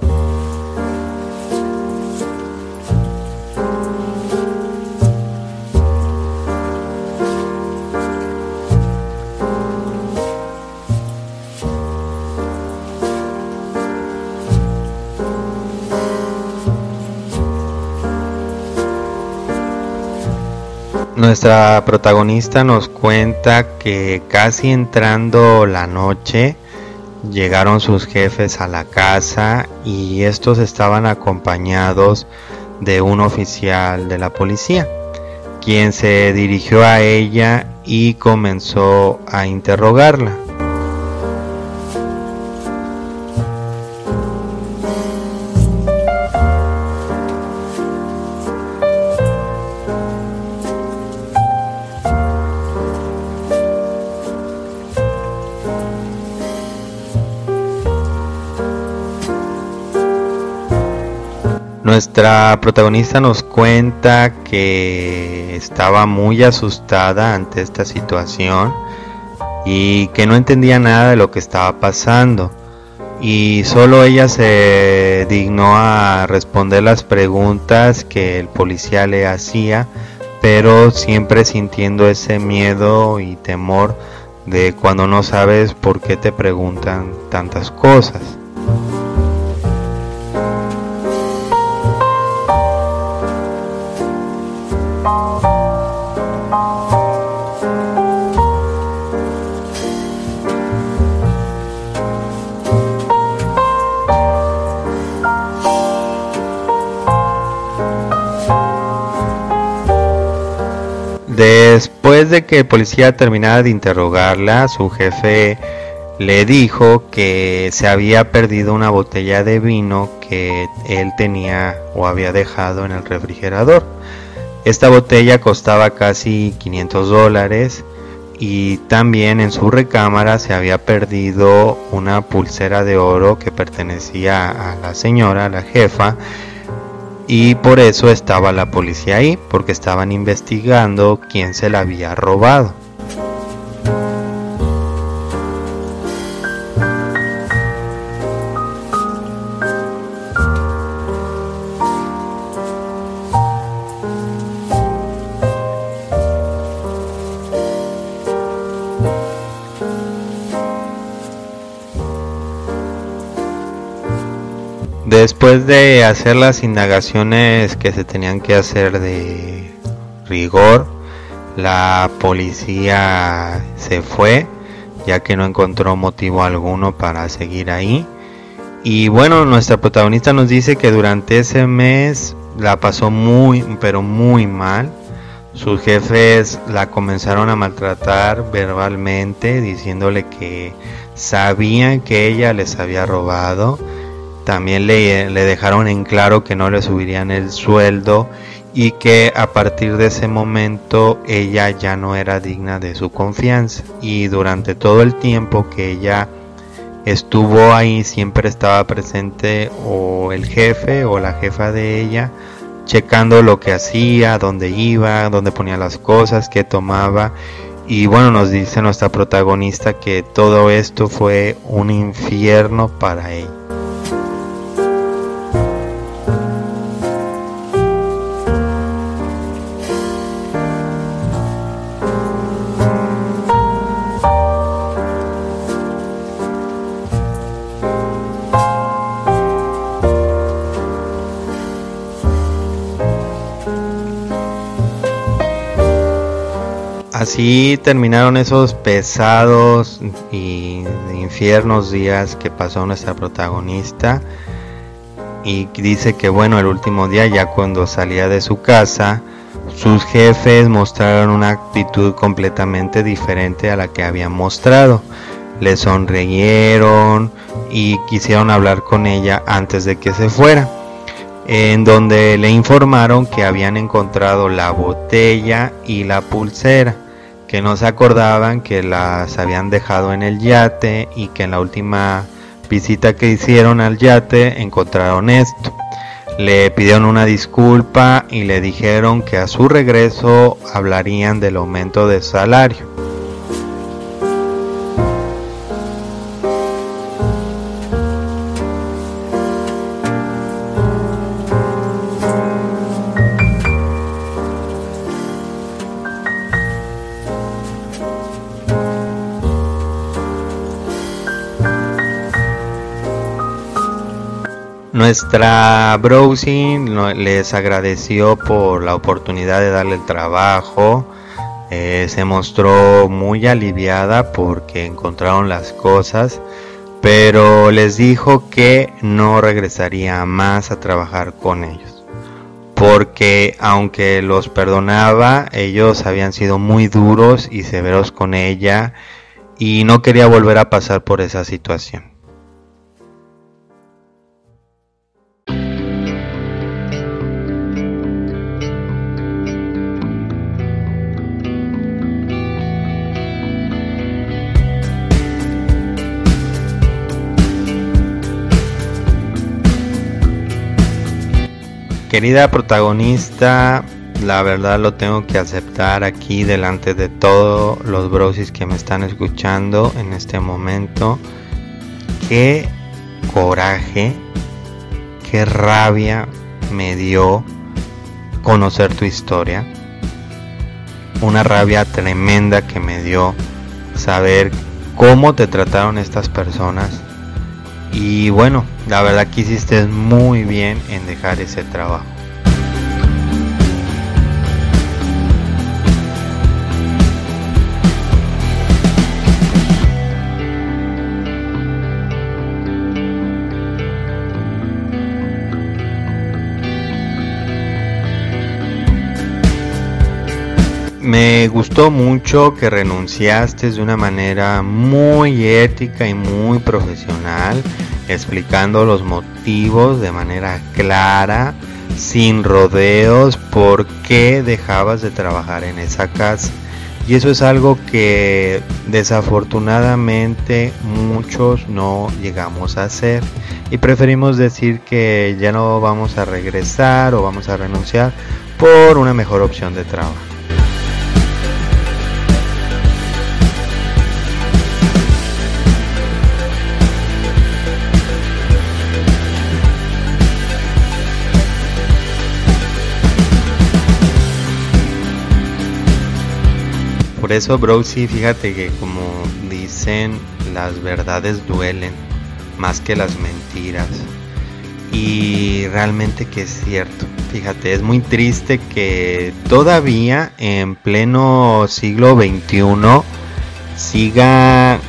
Nuestra 21.30 21.86
protagonista 21.86 22.64
nos 22.64 22.90
cuenta 22.90 23.78
que 23.78 24.24
casi 24.30 24.72
entrando 24.72 25.68
la 25.68 25.86
noche 25.86 26.56
llegaron 27.32 27.80
sus 27.82 28.08
jefes 28.08 28.60
a 28.62 28.68
la 28.68 28.86
casa 28.86 29.70
y 29.86 30.24
estos 30.24 30.58
estaban 30.58 31.06
acompañados 31.06 32.26
de 32.82 33.02
un 33.02 33.20
oficial 33.20 34.10
de 34.10 34.18
la 34.18 34.32
policía, 34.32 34.88
quien 35.62 35.94
se 35.94 36.34
dirigió 36.34 36.84
a 36.84 37.02
ella 37.02 37.76
y 37.86 38.16
comenzó 38.16 39.20
a 39.28 39.46
interrogarla. 39.46 40.49
Nuestra 62.00 62.58
protagonista 62.62 63.20
nos 63.20 63.44
cuenta 63.44 64.34
que 64.46 65.54
estaba 65.58 66.06
muy 66.06 66.42
asustada 66.44 67.36
ante 67.36 67.62
esta 67.62 67.84
situación 67.84 68.74
y 69.66 70.08
que 70.14 70.26
no 70.26 70.38
entendía 70.38 70.80
nada 70.80 71.10
de 71.10 71.18
lo 71.18 71.30
que 71.30 71.40
estaba 71.40 71.82
pasando 71.82 72.52
y 73.20 73.64
solo 73.66 74.06
ella 74.06 74.30
se 74.30 75.28
dignó 75.30 75.76
a 75.76 76.26
responder 76.26 76.84
las 76.84 77.04
preguntas 77.04 78.06
que 78.06 78.40
el 78.40 78.48
policía 78.48 79.06
le 79.06 79.28
hacía, 79.28 79.86
pero 80.42 80.92
siempre 80.92 81.44
sintiendo 81.44 82.08
ese 82.08 82.40
miedo 82.40 83.20
y 83.20 83.36
temor 83.36 83.94
de 84.46 84.72
cuando 84.74 85.06
no 85.06 85.22
sabes 85.22 85.74
por 85.74 86.00
qué 86.00 86.16
te 86.16 86.32
preguntan 86.32 87.12
tantas 87.30 87.72
cosas. 87.72 88.22
Después 112.30 112.44
de 112.44 112.48
que 112.48 112.60
el 112.60 112.68
policía 112.68 113.18
terminara 113.18 113.64
de 113.64 113.72
interrogarla, 113.72 114.68
su 114.68 114.92
jefe 114.92 115.58
le 116.20 116.46
dijo 116.46 117.10
que 117.10 117.70
se 117.74 117.88
había 117.88 118.32
perdido 118.32 118.76
una 118.76 118.92
botella 118.92 119.44
de 119.44 119.60
vino 119.60 120.12
que 120.22 120.68
él 120.88 121.12
tenía 121.18 121.76
o 121.96 122.06
había 122.06 122.32
dejado 122.32 122.86
en 122.86 122.92
el 122.92 123.04
refrigerador. 123.04 123.84
Esta 124.64 124.90
botella 124.90 125.42
costaba 125.42 125.90
casi 125.96 126.54
500 126.60 127.10
dólares 127.10 127.84
y 128.38 128.78
también 128.78 129.40
en 129.40 129.52
su 129.52 129.72
recámara 129.72 130.38
se 130.38 130.54
había 130.54 130.78
perdido 130.78 131.80
una 131.92 132.22
pulsera 132.22 132.84
de 132.84 132.98
oro 132.98 133.40
que 133.40 133.52
pertenecía 133.52 134.52
a 134.52 134.76
la 134.76 134.94
señora, 134.94 135.50
la 135.50 135.64
jefa, 135.64 136.16
y 137.32 137.54
por 137.54 137.80
eso 137.80 138.10
estaba 138.10 138.52
la 138.52 138.72
policía 138.72 139.18
ahí, 139.18 139.38
porque 139.50 139.72
estaban 139.72 140.12
investigando 140.12 141.22
quién 141.32 141.54
se 141.54 141.70
la 141.70 141.82
había 141.82 142.16
robado. 142.16 142.74
Después 165.10 165.66
de 165.66 166.06
hacer 166.06 166.36
las 166.36 166.62
indagaciones 166.62 167.76
que 167.76 167.92
se 167.92 168.04
tenían 168.04 168.42
que 168.42 168.54
hacer 168.54 169.00
de 169.00 169.74
rigor, 170.28 170.86
la 171.58 172.12
policía 172.20 173.60
se 173.76 174.04
fue 174.04 174.46
ya 175.08 175.22
que 175.22 175.36
no 175.36 175.46
encontró 175.46 175.96
motivo 175.96 176.44
alguno 176.44 176.96
para 176.96 177.28
seguir 177.28 177.72
ahí. 177.72 178.06
Y 178.84 179.08
bueno, 179.08 179.46
nuestra 179.46 179.78
protagonista 179.78 180.32
nos 180.32 180.48
dice 180.48 180.76
que 180.76 180.92
durante 180.92 181.40
ese 181.40 181.66
mes 181.66 182.36
la 182.60 182.80
pasó 182.80 183.10
muy, 183.10 183.66
pero 183.82 184.04
muy 184.04 184.46
mal. 184.46 184.92
Sus 185.56 185.82
jefes 185.82 186.60
la 186.68 186.92
comenzaron 186.92 187.50
a 187.50 187.56
maltratar 187.56 188.52
verbalmente, 188.52 189.60
diciéndole 189.60 190.28
que 190.28 190.72
sabían 191.16 192.00
que 192.02 192.28
ella 192.28 192.54
les 192.54 192.78
había 192.78 193.08
robado 193.08 193.80
también 194.50 194.88
le, 194.88 195.30
dejaron 195.32 195.88
en 195.88 196.04
claro 196.04 196.44
que 196.44 196.56
no 196.56 196.72
le 196.72 196.82
subirían 196.82 197.30
el 197.30 197.52
sueldo 197.52 198.28
y 198.74 198.94
que 198.94 199.32
a 199.36 199.54
partir 199.54 199.96
de 199.96 200.08
ese 200.08 200.28
momento 200.28 201.20
ella 201.28 201.70
ya 201.70 201.96
no 201.96 202.16
era 202.16 202.40
digna 202.40 202.80
de 202.80 202.96
su 202.96 203.12
confianza 203.12 203.84
y 204.02 204.26
durante 204.26 204.74
todo 204.74 205.04
el 205.04 205.14
tiempo 205.14 205.70
que 205.70 205.92
ella 205.92 206.28
estuvo 207.06 207.76
ahí 207.76 208.04
siempre 208.04 208.50
estaba 208.50 208.88
presente 208.88 209.70
o 209.86 210.32
el 210.32 210.48
jefe 210.48 211.06
o 211.06 211.20
la 211.20 211.34
jefa 211.34 211.72
de 211.72 212.02
ella 212.02 212.32
checando 212.86 213.44
lo 213.44 213.60
que 213.60 213.72
hacía, 213.72 214.40
dónde 214.40 214.70
iba, 214.70 215.30
dónde 215.30 215.52
ponía 215.52 215.78
las 215.78 216.00
cosas, 216.00 216.50
qué 216.50 216.64
tomaba 216.64 217.34
y 217.88 218.08
bueno 218.08 218.32
nos 218.32 218.50
dice 218.50 218.82
nuestra 218.82 219.10
protagonista 219.10 219.94
que 219.94 220.24
todo 220.24 220.72
esto 220.72 221.08
fue 221.08 221.56
un 221.66 221.92
infierno 221.92 222.88
para 222.88 223.32
ella. 223.32 223.59
Así 247.40 247.80
terminaron 247.82 248.36
esos 248.36 248.74
pesados 248.74 250.02
y 250.30 250.84
infiernos 251.14 251.90
días 251.90 252.36
que 252.36 252.52
pasó 252.52 252.86
nuestra 252.86 253.14
protagonista. 253.14 254.22
Y 255.46 255.68
dice 255.68 256.18
que 256.18 256.28
bueno, 256.28 256.60
el 256.60 256.66
último 256.66 257.08
día 257.08 257.28
ya 257.28 257.46
cuando 257.46 257.88
salía 257.88 258.28
de 258.28 258.42
su 258.42 258.62
casa, 258.62 259.22
sus 259.74 260.04
jefes 260.04 260.68
mostraron 260.68 261.30
una 261.30 261.52
actitud 261.52 262.14
completamente 262.14 263.04
diferente 263.04 263.72
a 263.72 263.78
la 263.78 263.88
que 263.88 264.04
habían 264.04 264.34
mostrado. 264.34 265.02
Le 265.62 265.78
sonrieron 265.78 267.32
y 267.72 267.98
quisieron 268.10 268.52
hablar 268.52 268.84
con 268.84 269.08
ella 269.08 269.44
antes 269.48 269.86
de 269.86 269.96
que 269.96 270.12
se 270.12 270.30
fuera 270.30 270.70
en 271.48 271.86
donde 271.86 272.38
le 272.38 272.50
informaron 272.50 273.26
que 273.26 273.46
habían 273.46 273.78
encontrado 273.78 274.50
la 274.50 274.72
botella 274.72 275.72
y 275.88 276.04
la 276.04 276.20
pulsera, 276.20 276.96
que 277.50 277.64
no 277.64 277.76
se 277.76 277.88
acordaban 277.88 278.62
que 278.62 278.84
las 278.84 279.40
habían 279.40 279.72
dejado 279.72 280.14
en 280.14 280.22
el 280.22 280.40
yate 280.40 281.10
y 281.16 281.30
que 281.30 281.44
en 281.44 281.52
la 281.52 281.60
última 281.60 282.28
visita 282.70 283.16
que 283.16 283.32
hicieron 283.32 283.82
al 283.82 283.98
yate 283.98 284.62
encontraron 284.62 285.32
esto. 285.32 285.76
Le 286.38 286.70
pidieron 286.70 287.06
una 287.06 287.26
disculpa 287.26 288.26
y 288.30 288.44
le 288.44 288.62
dijeron 288.62 289.24
que 289.24 289.38
a 289.38 289.48
su 289.48 289.68
regreso 289.68 290.60
hablarían 290.76 291.40
del 291.40 291.58
aumento 291.58 292.08
de 292.08 292.22
salario. 292.22 293.09
Nuestra 315.10 315.98
browsing 316.00 316.86
les 317.16 317.56
agradeció 317.56 318.36
por 318.36 318.84
la 318.84 318.94
oportunidad 318.94 319.60
de 319.60 319.72
darle 319.72 319.96
el 319.96 320.06
trabajo. 320.06 321.04
Eh, 321.72 322.06
se 322.10 322.26
mostró 322.26 323.10
muy 323.10 323.48
aliviada 323.48 324.32
porque 324.32 324.86
encontraron 324.86 325.50
las 325.50 325.74
cosas, 325.74 326.40
pero 327.02 327.72
les 327.72 327.98
dijo 327.98 328.52
que 328.52 328.94
no 329.02 329.42
regresaría 329.42 330.24
más 330.26 330.70
a 330.70 330.80
trabajar 330.80 331.34
con 331.34 331.64
ellos. 331.64 332.04
Porque 332.76 333.58
aunque 333.60 334.22
los 334.22 334.48
perdonaba, 334.48 335.50
ellos 335.54 336.06
habían 336.06 336.34
sido 336.34 336.60
muy 336.60 336.88
duros 336.88 337.48
y 337.50 337.64
severos 337.64 338.12
con 338.12 338.36
ella 338.36 338.94
y 339.58 339.86
no 339.86 340.04
quería 340.04 340.28
volver 340.28 340.60
a 340.60 340.70
pasar 340.70 341.04
por 341.04 341.20
esa 341.20 341.46
situación. 341.46 342.09
Querida 362.10 362.50
protagonista, 362.50 363.86
la 364.24 364.42
verdad 364.42 364.80
lo 364.80 364.96
tengo 364.96 365.28
que 365.28 365.38
aceptar 365.38 366.04
aquí 366.04 366.44
delante 366.44 366.96
de 366.96 367.08
todos 367.08 367.86
los 367.86 368.10
brosis 368.10 368.52
que 368.52 368.66
me 368.66 368.74
están 368.74 369.04
escuchando 369.04 369.94
en 369.96 370.14
este 370.14 370.40
momento. 370.40 371.20
Qué 372.28 372.68
coraje, 373.32 374.16
qué 375.30 375.46
rabia 375.46 376.28
me 376.72 376.96
dio 376.96 377.44
conocer 378.42 378.92
tu 378.96 379.06
historia. 379.06 379.64
Una 381.22 381.44
rabia 381.44 381.86
tremenda 381.86 382.66
que 382.66 382.80
me 382.80 383.04
dio 383.04 383.36
saber 383.94 384.50
cómo 384.96 385.36
te 385.36 385.46
trataron 385.46 386.00
estas 386.00 386.28
personas 386.28 387.04
y 387.92 388.30
bueno, 388.30 388.66
la 388.88 389.02
verdad 389.02 389.28
que 389.28 389.42
hiciste 389.42 389.86
muy 389.86 390.44
bien 390.44 390.82
en 390.90 391.06
dejar 391.06 391.40
ese 391.40 391.64
trabajo. 391.64 392.06
Me 411.10 411.48
gustó 411.48 411.90
mucho 411.90 412.54
que 412.54 412.70
renunciaste 412.70 413.72
de 413.72 413.82
una 413.82 413.98
manera 413.98 414.62
muy 414.62 415.44
ética 415.44 416.08
y 416.08 416.14
muy 416.14 416.60
profesional, 416.60 417.64
explicando 418.08 418.86
los 418.86 419.02
motivos 419.02 420.02
de 420.02 420.12
manera 420.12 420.62
clara, 420.76 421.56
sin 421.98 422.44
rodeos, 422.44 423.38
por 423.38 423.88
qué 424.08 424.44
dejabas 424.44 425.02
de 425.02 425.10
trabajar 425.10 425.64
en 425.64 425.80
esa 425.80 426.10
casa. 426.10 426.52
Y 427.08 427.16
eso 427.16 427.32
es 427.32 427.42
algo 427.42 427.80
que 427.90 428.62
desafortunadamente 428.86 430.72
muchos 430.84 431.68
no 431.68 432.12
llegamos 432.22 432.78
a 432.78 432.84
hacer. 432.84 433.24
Y 433.72 433.80
preferimos 433.80 434.38
decir 434.38 434.82
que 434.82 435.36
ya 435.40 435.52
no 435.52 435.82
vamos 435.82 436.20
a 436.20 436.26
regresar 436.26 437.16
o 437.16 437.24
vamos 437.24 437.50
a 437.50 437.58
renunciar 437.58 438.14
por 438.60 439.00
una 439.00 439.16
mejor 439.16 439.42
opción 439.42 439.74
de 439.74 439.86
trabajo. 439.86 440.29
Por 457.30 457.36
eso, 457.36 457.60
Browsy, 457.60 458.08
fíjate 458.08 458.56
que 458.56 458.72
como 458.80 459.04
dicen, 459.52 460.18
las 460.52 460.82
verdades 460.82 461.46
duelen 461.46 461.92
más 462.58 462.82
que 462.82 462.96
las 462.96 463.20
mentiras. 463.20 463.86
Y 464.92 465.68
realmente 465.68 466.26
que 466.26 466.42
es 466.42 466.62
cierto. 466.66 467.06
Fíjate, 467.32 467.74
es 467.74 467.84
muy 467.84 468.00
triste 468.00 468.58
que 468.74 469.32
todavía 469.48 470.32
en 470.40 470.74
pleno 470.74 471.68
siglo 471.70 472.16
XXI 472.16 472.64
siga 473.78 474.80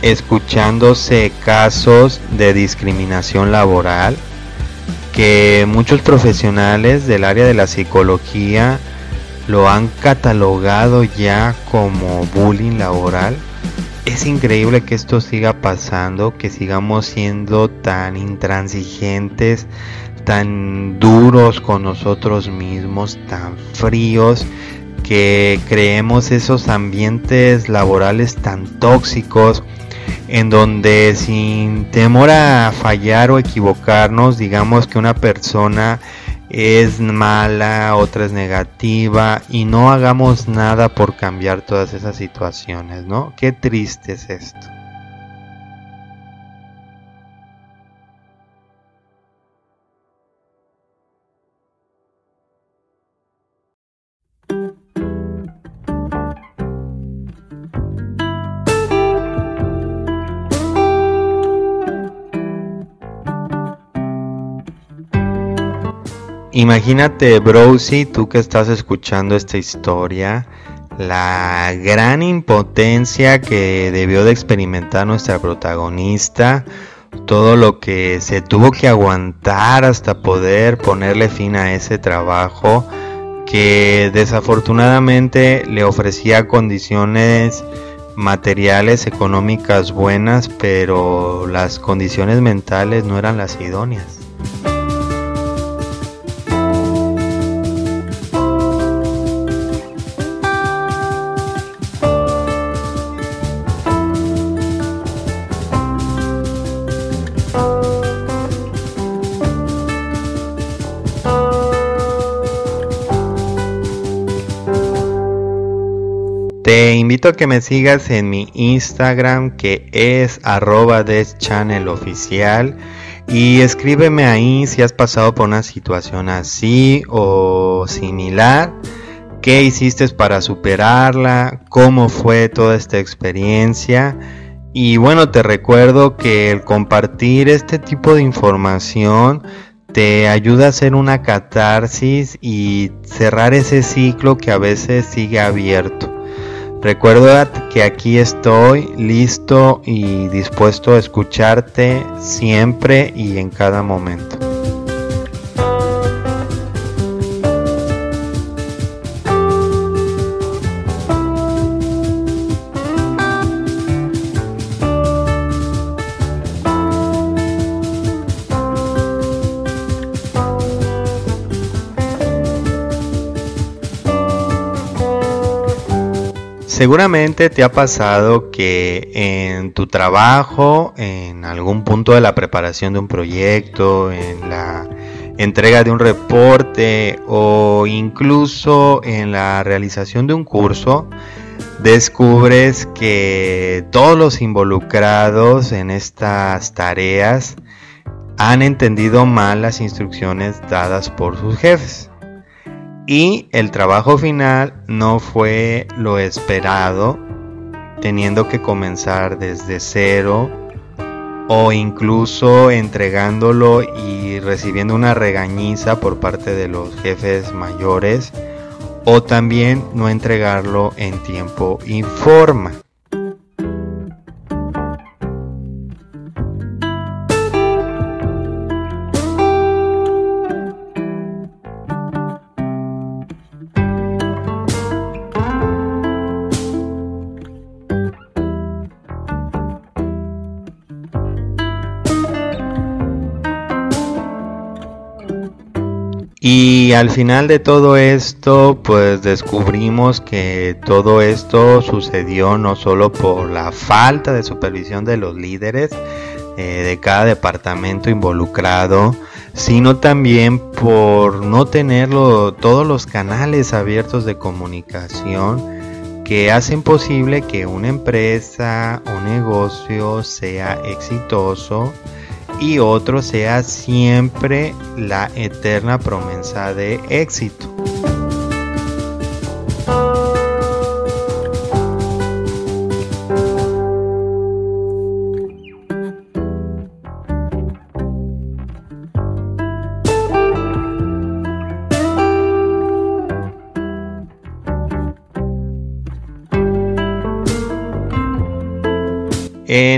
escuchándose 0.00 1.32
casos 1.44 2.18
de 2.38 2.54
discriminación 2.54 3.52
laboral 3.52 4.16
que 5.12 5.66
muchos 5.68 6.00
profesionales 6.00 7.06
del 7.06 7.24
área 7.24 7.44
de 7.44 7.52
la 7.52 7.66
psicología 7.66 8.80
lo 9.48 9.68
han 9.68 9.88
catalogado 9.88 11.02
ya 11.02 11.54
como 11.70 12.24
bullying 12.34 12.78
laboral. 12.78 13.34
Es 14.04 14.26
increíble 14.26 14.82
que 14.82 14.94
esto 14.94 15.20
siga 15.20 15.60
pasando, 15.60 16.36
que 16.36 16.50
sigamos 16.50 17.06
siendo 17.06 17.68
tan 17.68 18.16
intransigentes, 18.16 19.66
tan 20.24 21.00
duros 21.00 21.60
con 21.60 21.82
nosotros 21.82 22.48
mismos, 22.48 23.18
tan 23.28 23.56
fríos, 23.72 24.46
que 25.02 25.58
creemos 25.68 26.30
esos 26.30 26.68
ambientes 26.68 27.68
laborales 27.70 28.36
tan 28.36 28.66
tóxicos, 28.78 29.62
en 30.28 30.50
donde 30.50 31.14
sin 31.16 31.90
temor 31.90 32.30
a 32.30 32.72
fallar 32.78 33.30
o 33.30 33.38
equivocarnos, 33.38 34.36
digamos 34.36 34.86
que 34.86 34.98
una 34.98 35.14
persona 35.14 36.00
es 36.50 37.00
mala, 37.00 37.96
otra 37.96 38.24
es 38.24 38.32
negativa 38.32 39.42
y 39.48 39.64
no 39.64 39.92
hagamos 39.92 40.48
nada 40.48 40.88
por 40.88 41.16
cambiar 41.16 41.62
todas 41.62 41.94
esas 41.94 42.16
situaciones, 42.16 43.04
¿no? 43.04 43.34
Qué 43.36 43.52
triste 43.52 44.12
es 44.12 44.30
esto. 44.30 44.77
Imagínate, 66.58 67.38
Browsy, 67.38 68.04
tú 68.04 68.28
que 68.28 68.40
estás 68.40 68.68
escuchando 68.68 69.36
esta 69.36 69.58
historia, 69.58 70.48
la 70.98 71.72
gran 71.72 72.20
impotencia 72.20 73.40
que 73.40 73.92
debió 73.92 74.24
de 74.24 74.32
experimentar 74.32 75.06
nuestra 75.06 75.38
protagonista, 75.38 76.64
todo 77.26 77.54
lo 77.54 77.78
que 77.78 78.20
se 78.20 78.40
tuvo 78.40 78.72
que 78.72 78.88
aguantar 78.88 79.84
hasta 79.84 80.20
poder 80.20 80.78
ponerle 80.78 81.28
fin 81.28 81.54
a 81.54 81.74
ese 81.74 81.96
trabajo 81.96 82.84
que 83.46 84.10
desafortunadamente 84.12 85.62
le 85.64 85.84
ofrecía 85.84 86.48
condiciones 86.48 87.62
materiales, 88.16 89.06
económicas 89.06 89.92
buenas, 89.92 90.48
pero 90.48 91.46
las 91.46 91.78
condiciones 91.78 92.40
mentales 92.40 93.04
no 93.04 93.16
eran 93.16 93.36
las 93.36 93.60
idóneas. 93.60 94.27
Te 116.68 116.96
invito 116.96 117.30
a 117.30 117.32
que 117.32 117.46
me 117.46 117.62
sigas 117.62 118.10
en 118.10 118.28
mi 118.28 118.50
Instagram 118.52 119.56
que 119.56 119.88
es 119.90 120.38
arroba 120.42 121.02
oficial 121.88 122.76
y 123.26 123.62
escríbeme 123.62 124.26
ahí 124.26 124.66
si 124.66 124.82
has 124.82 124.92
pasado 124.92 125.34
por 125.34 125.48
una 125.48 125.62
situación 125.62 126.28
así 126.28 127.04
o 127.08 127.86
similar, 127.88 128.74
qué 129.40 129.62
hiciste 129.62 130.06
para 130.10 130.42
superarla, 130.42 131.62
cómo 131.70 132.10
fue 132.10 132.50
toda 132.50 132.76
esta 132.76 132.98
experiencia. 132.98 134.18
Y 134.74 134.98
bueno, 134.98 135.30
te 135.30 135.42
recuerdo 135.42 136.18
que 136.18 136.50
el 136.50 136.64
compartir 136.64 137.48
este 137.48 137.78
tipo 137.78 138.14
de 138.14 138.20
información 138.20 139.42
te 139.90 140.28
ayuda 140.28 140.66
a 140.66 140.68
hacer 140.68 140.94
una 140.94 141.22
catarsis 141.22 142.36
y 142.42 142.90
cerrar 143.04 143.54
ese 143.54 143.82
ciclo 143.82 144.36
que 144.36 144.50
a 144.50 144.58
veces 144.58 145.06
sigue 145.06 145.40
abierto. 145.40 146.17
Recuerda 146.80 147.50
que 147.72 147.82
aquí 147.82 148.18
estoy 148.18 148.88
listo 148.96 149.82
y 149.84 150.28
dispuesto 150.28 150.94
a 150.94 150.98
escucharte 150.98 152.04
siempre 152.20 153.12
y 153.16 153.38
en 153.38 153.50
cada 153.50 153.82
momento. 153.82 154.47
Seguramente 176.78 177.50
te 177.50 177.64
ha 177.64 177.72
pasado 177.72 178.52
que 178.52 179.10
en 179.12 179.72
tu 179.72 179.88
trabajo, 179.88 180.94
en 180.96 181.44
algún 181.44 181.82
punto 181.82 182.12
de 182.12 182.20
la 182.20 182.36
preparación 182.36 182.92
de 182.92 183.00
un 183.00 183.08
proyecto, 183.08 184.12
en 184.12 184.48
la 184.48 184.88
entrega 185.38 185.82
de 185.82 185.90
un 185.90 185.98
reporte 185.98 187.18
o 187.26 187.84
incluso 187.88 189.00
en 189.02 189.32
la 189.32 189.64
realización 189.64 190.28
de 190.28 190.34
un 190.34 190.44
curso, 190.44 191.10
descubres 191.80 192.86
que 192.94 193.84
todos 193.90 194.16
los 194.16 194.40
involucrados 194.40 195.72
en 195.72 195.90
estas 195.90 196.74
tareas 196.74 197.56
han 198.36 198.62
entendido 198.62 199.26
mal 199.26 199.62
las 199.62 199.80
instrucciones 199.80 200.60
dadas 200.70 201.10
por 201.10 201.36
sus 201.40 201.58
jefes 201.58 202.08
y 203.08 203.48
el 203.52 203.70
trabajo 203.70 204.18
final 204.18 204.74
no 204.86 205.18
fue 205.18 205.88
lo 205.96 206.18
esperado, 206.18 207.18
teniendo 208.02 208.48
que 208.48 208.60
comenzar 208.60 209.38
desde 209.38 209.80
cero 209.80 210.50
o 211.48 211.72
incluso 211.72 212.70
entregándolo 212.70 213.82
y 213.82 214.40
recibiendo 214.40 214.94
una 214.94 215.14
regañiza 215.14 216.00
por 216.00 216.20
parte 216.20 216.54
de 216.54 216.68
los 216.68 216.94
jefes 216.96 217.54
mayores 217.54 218.34
o 219.06 219.22
también 219.22 219.82
no 219.94 220.10
entregarlo 220.10 220.92
en 220.98 221.18
tiempo 221.22 221.78
y 221.86 222.02
forma. 222.02 222.72
Y 246.40 246.92
al 246.92 247.10
final 247.10 247.48
de 247.48 247.58
todo 247.58 247.96
esto, 247.96 248.78
pues 248.84 249.22
descubrimos 249.22 250.20
que 250.20 250.76
todo 250.86 251.20
esto 251.20 251.82
sucedió 251.82 252.58
no 252.58 252.76
solo 252.76 253.12
por 253.12 253.50
la 253.50 253.72
falta 253.72 254.32
de 254.32 254.44
supervisión 254.44 255.04
de 255.04 255.16
los 255.16 255.34
líderes 255.34 255.90
eh, 256.56 256.84
de 256.86 257.00
cada 257.00 257.24
departamento 257.24 258.08
involucrado, 258.08 259.16
sino 259.52 259.96
también 259.96 260.60
por 260.60 261.44
no 261.44 261.66
tener 261.66 262.10
todos 262.10 262.86
los 262.86 263.06
canales 263.06 263.74
abiertos 263.74 264.24
de 264.24 264.38
comunicación 264.38 266.22
que 266.24 266.52
hacen 266.52 266.82
posible 266.82 267.42
que 267.42 267.66
una 267.66 267.88
empresa 267.88 269.02
o 269.06 269.20
negocio 269.22 270.22
sea 270.22 270.78
exitoso 270.84 271.92
y 272.60 272.78
otro 272.78 273.22
sea 273.22 273.62
siempre 273.62 274.74
la 274.96 275.30
eterna 275.34 275.98
promesa 275.98 276.74
de 276.74 277.00
éxito. 277.08 277.66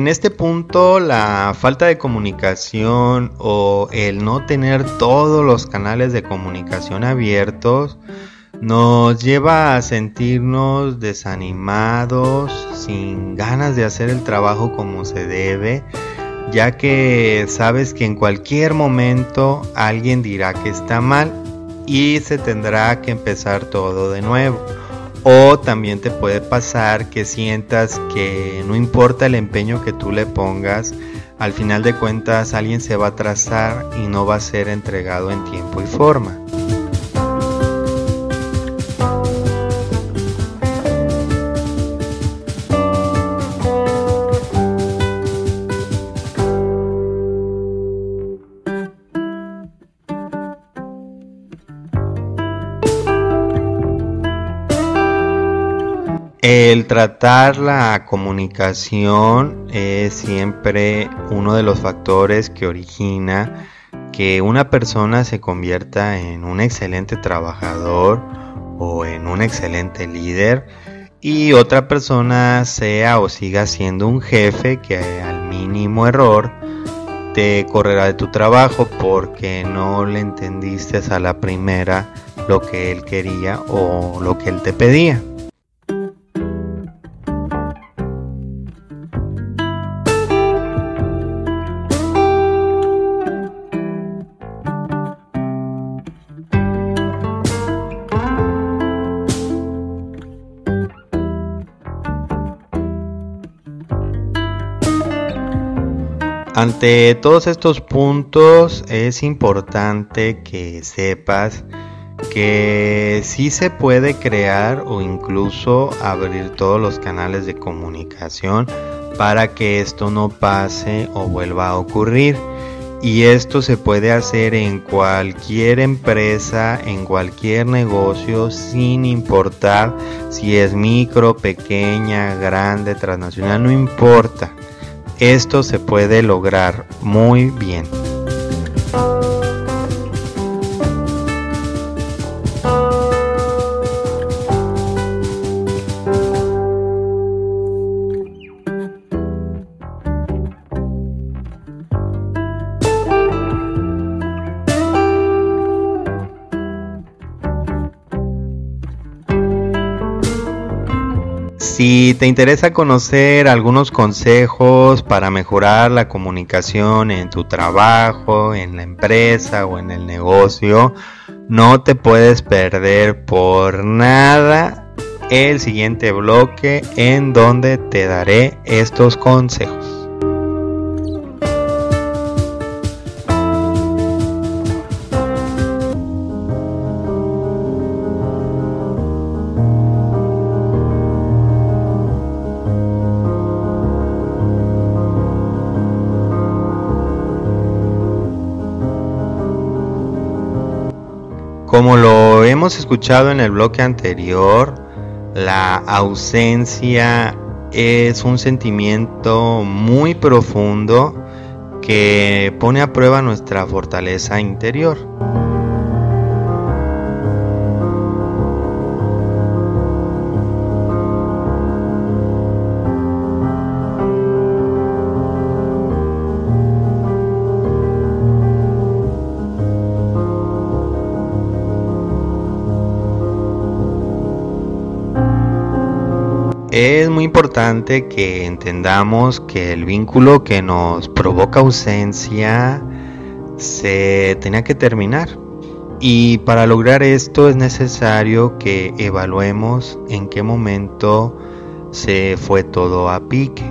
En 0.00 0.08
este 0.08 0.30
punto, 0.30 0.98
la 0.98 1.54
falta 1.54 1.84
de 1.84 1.98
comunicación 1.98 3.32
o 3.36 3.86
el 3.92 4.24
no 4.24 4.46
tener 4.46 4.82
todos 4.96 5.44
los 5.44 5.66
canales 5.66 6.14
de 6.14 6.22
comunicación 6.22 7.04
abiertos 7.04 7.98
nos 8.62 9.22
lleva 9.22 9.76
a 9.76 9.82
sentirnos 9.82 11.00
desanimados, 11.00 12.50
sin 12.72 13.36
ganas 13.36 13.76
de 13.76 13.84
hacer 13.84 14.08
el 14.08 14.24
trabajo 14.24 14.72
como 14.72 15.04
se 15.04 15.26
debe, 15.26 15.84
ya 16.50 16.78
que 16.78 17.44
sabes 17.46 17.92
que 17.92 18.06
en 18.06 18.14
cualquier 18.14 18.72
momento 18.72 19.60
alguien 19.74 20.22
dirá 20.22 20.54
que 20.54 20.70
está 20.70 21.02
mal 21.02 21.30
y 21.86 22.20
se 22.20 22.38
tendrá 22.38 23.02
que 23.02 23.10
empezar 23.10 23.66
todo 23.66 24.10
de 24.10 24.22
nuevo. 24.22 24.64
O 25.22 25.58
también 25.58 26.00
te 26.00 26.10
puede 26.10 26.40
pasar 26.40 27.10
que 27.10 27.24
sientas 27.24 28.00
que 28.14 28.64
no 28.66 28.74
importa 28.74 29.26
el 29.26 29.34
empeño 29.34 29.84
que 29.84 29.92
tú 29.92 30.10
le 30.10 30.24
pongas, 30.24 30.94
al 31.38 31.52
final 31.52 31.82
de 31.82 31.94
cuentas 31.94 32.54
alguien 32.54 32.80
se 32.80 32.96
va 32.96 33.08
a 33.08 33.16
trazar 33.16 33.86
y 34.02 34.06
no 34.06 34.24
va 34.24 34.36
a 34.36 34.40
ser 34.40 34.68
entregado 34.68 35.30
en 35.30 35.44
tiempo 35.44 35.82
y 35.82 35.86
forma. 35.86 36.38
Tratar 56.90 57.58
la 57.58 58.04
comunicación 58.04 59.68
es 59.72 60.12
siempre 60.12 61.08
uno 61.30 61.54
de 61.54 61.62
los 61.62 61.78
factores 61.78 62.50
que 62.50 62.66
origina 62.66 63.68
que 64.10 64.42
una 64.42 64.70
persona 64.70 65.22
se 65.22 65.38
convierta 65.38 66.18
en 66.18 66.42
un 66.42 66.60
excelente 66.60 67.16
trabajador 67.16 68.20
o 68.80 69.04
en 69.04 69.28
un 69.28 69.40
excelente 69.40 70.08
líder 70.08 70.66
y 71.20 71.52
otra 71.52 71.86
persona 71.86 72.64
sea 72.64 73.20
o 73.20 73.28
siga 73.28 73.68
siendo 73.68 74.08
un 74.08 74.20
jefe 74.20 74.78
que 74.78 75.22
al 75.22 75.46
mínimo 75.46 76.08
error 76.08 76.50
te 77.34 77.66
correrá 77.70 78.06
de 78.06 78.14
tu 78.14 78.32
trabajo 78.32 78.88
porque 78.98 79.62
no 79.62 80.06
le 80.06 80.18
entendiste 80.18 81.00
a 81.08 81.20
la 81.20 81.38
primera 81.38 82.12
lo 82.48 82.60
que 82.60 82.90
él 82.90 83.04
quería 83.04 83.60
o 83.68 84.18
lo 84.20 84.36
que 84.38 84.48
él 84.48 84.60
te 84.62 84.72
pedía. 84.72 85.22
Ante 106.60 107.14
todos 107.14 107.46
estos 107.46 107.80
puntos 107.80 108.84
es 108.86 109.22
importante 109.22 110.42
que 110.42 110.84
sepas 110.84 111.64
que 112.30 113.22
sí 113.24 113.50
se 113.50 113.70
puede 113.70 114.14
crear 114.16 114.84
o 114.86 115.00
incluso 115.00 115.88
abrir 116.02 116.50
todos 116.50 116.78
los 116.78 116.98
canales 116.98 117.46
de 117.46 117.54
comunicación 117.54 118.66
para 119.16 119.54
que 119.54 119.80
esto 119.80 120.10
no 120.10 120.28
pase 120.28 121.08
o 121.14 121.28
vuelva 121.28 121.68
a 121.68 121.78
ocurrir. 121.78 122.36
Y 123.00 123.22
esto 123.22 123.62
se 123.62 123.78
puede 123.78 124.12
hacer 124.12 124.54
en 124.54 124.80
cualquier 124.80 125.80
empresa, 125.80 126.78
en 126.84 127.06
cualquier 127.06 127.68
negocio, 127.68 128.50
sin 128.50 129.06
importar 129.06 129.96
si 130.28 130.58
es 130.58 130.74
micro, 130.74 131.34
pequeña, 131.38 132.34
grande, 132.34 132.94
transnacional, 132.94 133.62
no 133.62 133.72
importa. 133.72 134.52
Esto 135.20 135.62
se 135.62 135.78
puede 135.78 136.22
lograr 136.22 136.86
muy 137.02 137.50
bien. 137.50 137.84
Si 161.80 162.14
te 162.18 162.26
interesa 162.26 162.74
conocer 162.74 163.48
algunos 163.48 163.90
consejos 163.90 165.02
para 165.02 165.30
mejorar 165.30 165.90
la 165.90 166.08
comunicación 166.08 167.10
en 167.10 167.30
tu 167.30 167.44
trabajo, 167.44 168.54
en 168.54 168.76
la 168.76 168.82
empresa 168.82 169.64
o 169.64 169.78
en 169.78 169.90
el 169.90 170.04
negocio, 170.04 170.92
no 171.48 171.82
te 171.82 171.94
puedes 171.94 172.42
perder 172.42 173.24
por 173.24 173.82
nada 173.82 174.92
el 175.30 175.58
siguiente 175.58 176.12
bloque 176.12 176.82
en 176.96 177.32
donde 177.32 177.78
te 177.78 178.04
daré 178.04 178.58
estos 178.66 179.16
consejos. 179.16 179.79
Como 201.80 201.96
lo 201.96 202.44
hemos 202.44 202.78
escuchado 202.78 203.30
en 203.30 203.40
el 203.40 203.52
bloque 203.52 203.80
anterior, 203.80 204.74
la 205.34 205.76
ausencia 205.76 207.34
es 207.72 208.22
un 208.22 208.36
sentimiento 208.36 209.62
muy 209.64 210.14
profundo 210.14 211.14
que 211.80 212.54
pone 212.60 212.82
a 212.82 212.92
prueba 212.92 213.22
nuestra 213.22 213.64
fortaleza 213.64 214.38
interior. 214.42 215.09
Muy 237.20 237.26
importante 237.26 238.08
que 238.08 238.46
entendamos 238.46 239.40
que 239.40 239.74
el 239.74 239.84
vínculo 239.84 240.42
que 240.42 240.62
nos 240.62 241.10
provoca 241.10 241.60
ausencia 241.60 242.82
se 243.58 244.38
tenía 244.40 244.64
que 244.64 244.74
terminar. 244.74 245.28
Y 246.00 246.38
para 246.38 246.66
lograr 246.66 247.02
esto 247.02 247.50
es 247.50 247.56
necesario 247.56 248.56
que 248.56 248.94
evaluemos 248.96 249.98
en 250.08 250.30
qué 250.30 250.42
momento 250.42 251.36
se 251.90 252.38
fue 252.38 252.64
todo 252.64 253.10
a 253.10 253.20
pique. 253.28 253.70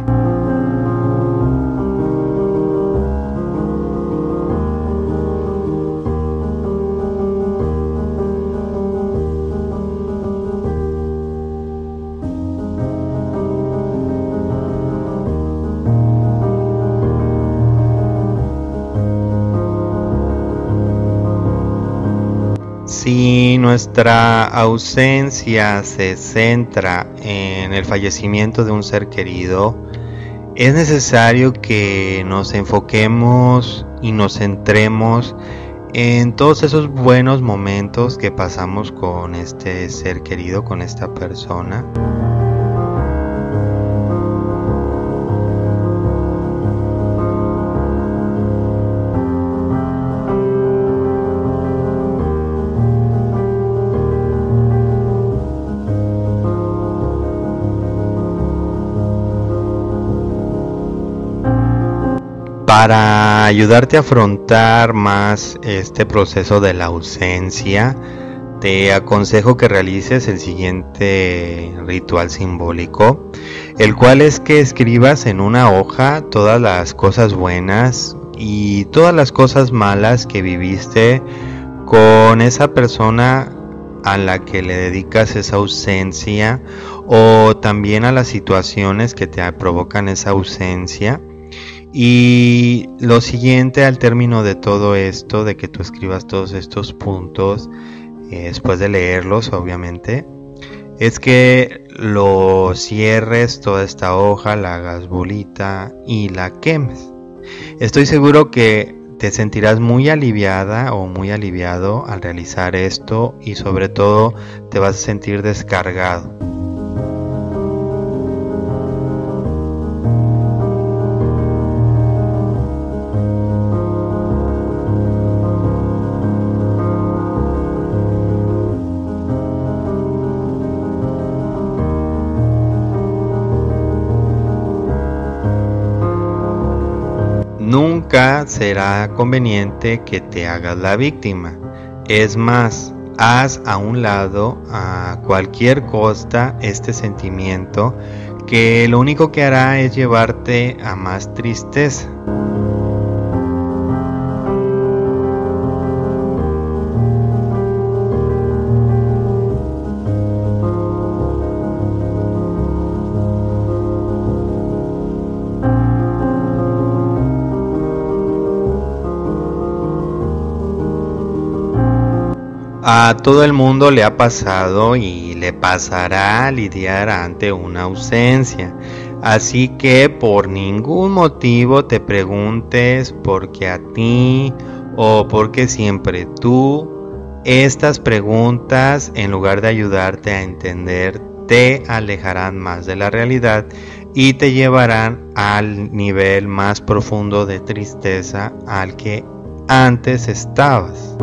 Si 23.01 23.57
nuestra 23.59 24.43
ausencia 24.43 25.83
se 25.83 26.17
centra 26.17 27.07
en 27.21 27.71
el 27.71 27.85
fallecimiento 27.85 28.65
de 28.65 28.71
un 28.71 28.83
ser 28.83 29.07
querido, 29.07 29.73
es 30.57 30.73
necesario 30.73 31.53
que 31.53 32.25
nos 32.27 32.53
enfoquemos 32.53 33.85
y 34.01 34.11
nos 34.11 34.37
centremos 34.39 35.33
en 35.93 36.35
todos 36.35 36.61
esos 36.63 36.89
buenos 36.89 37.41
momentos 37.41 38.17
que 38.17 38.31
pasamos 38.31 38.91
con 38.91 39.33
este 39.33 39.87
ser 39.87 40.21
querido, 40.21 40.65
con 40.65 40.81
esta 40.81 41.13
persona. 41.13 41.85
Para 62.81 63.43
ayudarte 63.43 63.97
a 63.97 63.99
afrontar 63.99 64.93
más 64.93 65.59
este 65.63 66.05
proceso 66.05 66.61
de 66.61 66.73
la 66.73 66.85
ausencia, 66.85 67.93
te 68.61 68.93
aconsejo 68.93 69.57
que 69.57 69.67
realices 69.67 70.29
el 70.29 70.39
siguiente 70.39 71.75
ritual 71.85 72.29
simbólico, 72.29 73.31
el 73.79 73.97
cual 73.97 74.21
es 74.21 74.39
que 74.39 74.61
escribas 74.61 75.25
en 75.25 75.41
una 75.41 75.69
hoja 75.69 76.21
todas 76.21 76.61
las 76.61 76.93
cosas 76.93 77.33
buenas 77.33 78.15
y 78.37 78.85
todas 78.85 79.13
las 79.13 79.33
cosas 79.33 79.73
malas 79.73 80.25
que 80.25 80.41
viviste 80.41 81.21
con 81.85 82.39
esa 82.39 82.73
persona 82.73 83.51
a 84.05 84.17
la 84.17 84.39
que 84.45 84.61
le 84.61 84.77
dedicas 84.77 85.35
esa 85.35 85.57
ausencia 85.57 86.61
o 87.07 87.57
también 87.57 88.05
a 88.05 88.13
las 88.13 88.29
situaciones 88.29 89.15
que 89.15 89.27
te 89.27 89.51
provocan 89.51 90.07
esa 90.07 90.29
ausencia 90.29 91.19
y 91.91 92.87
lo 92.99 93.21
siguiente 93.21 93.85
al 93.85 93.99
término 93.99 94.43
de 94.43 94.55
todo 94.55 94.95
esto, 94.95 95.43
de 95.43 95.57
que 95.57 95.67
tú 95.67 95.81
escribas 95.81 96.27
todos 96.27 96.53
estos 96.53 96.93
puntos, 96.93 97.69
eh, 98.31 98.43
después 98.43 98.79
de 98.79 98.89
leerlos 98.89 99.51
obviamente, 99.53 100.27
es 100.99 101.19
que 101.19 101.85
lo 101.89 102.73
cierres 102.75 103.61
toda 103.61 103.83
esta 103.83 104.15
hoja, 104.15 104.55
la 104.55 104.75
hagas 104.75 105.07
bolita 105.07 105.93
y 106.05 106.29
la 106.29 106.51
quemes. 106.59 107.11
Estoy 107.79 108.05
seguro 108.05 108.51
que 108.51 108.95
te 109.17 109.31
sentirás 109.31 109.79
muy 109.79 110.09
aliviada 110.09 110.93
o 110.93 111.07
muy 111.07 111.31
aliviado 111.31 112.05
al 112.07 112.21
realizar 112.21 112.75
esto 112.75 113.35
y 113.41 113.55
sobre 113.55 113.89
todo 113.89 114.33
te 114.69 114.79
vas 114.79 114.95
a 114.95 114.99
sentir 114.99 115.41
descargado. 115.41 116.48
Será 138.47 139.13
conveniente 139.15 140.01
que 140.03 140.19
te 140.19 140.45
hagas 140.45 140.77
la 140.77 140.97
víctima. 140.97 141.57
Es 142.07 142.35
más, 142.35 142.93
haz 143.17 143.61
a 143.65 143.77
un 143.77 144.01
lado 144.01 144.61
a 144.71 145.21
cualquier 145.25 145.85
costa 145.85 146.57
este 146.59 146.91
sentimiento 146.91 147.95
que 148.45 148.87
lo 148.89 148.99
único 148.99 149.31
que 149.31 149.43
hará 149.43 149.79
es 149.79 149.95
llevarte 149.95 150.75
a 150.83 150.95
más 150.95 151.33
tristeza. 151.33 152.09
A 172.91 173.15
todo 173.17 173.43
el 173.43 173.53
mundo 173.53 173.91
le 173.91 174.03
ha 174.03 174.17
pasado 174.17 174.95
y 174.95 175.35
le 175.35 175.53
pasará 175.53 176.51
lidiar 176.51 177.07
ante 177.09 177.51
una 177.51 177.83
ausencia. 177.83 178.75
Así 179.21 179.67
que 179.77 180.09
por 180.09 180.47
ningún 180.47 181.11
motivo 181.11 181.85
te 181.85 181.99
preguntes 181.99 183.13
por 183.23 183.51
qué 183.51 183.69
a 183.69 183.79
ti 183.93 184.51
o 184.97 185.27
por 185.27 185.51
qué 185.51 185.67
siempre 185.67 186.27
tú. 186.41 186.89
Estas 187.45 187.99
preguntas, 187.99 189.11
en 189.13 189.29
lugar 189.29 189.61
de 189.61 189.67
ayudarte 189.67 190.31
a 190.31 190.41
entender, 190.41 191.21
te 191.47 191.83
alejarán 191.87 192.57
más 192.57 192.87
de 192.87 192.95
la 192.95 193.11
realidad 193.11 193.67
y 194.15 194.33
te 194.33 194.51
llevarán 194.51 195.29
al 195.35 195.95
nivel 195.95 196.47
más 196.47 196.81
profundo 196.81 197.45
de 197.45 197.59
tristeza 197.59 198.51
al 198.65 198.95
que 198.95 199.23
antes 199.67 200.27
estabas. 200.27 201.15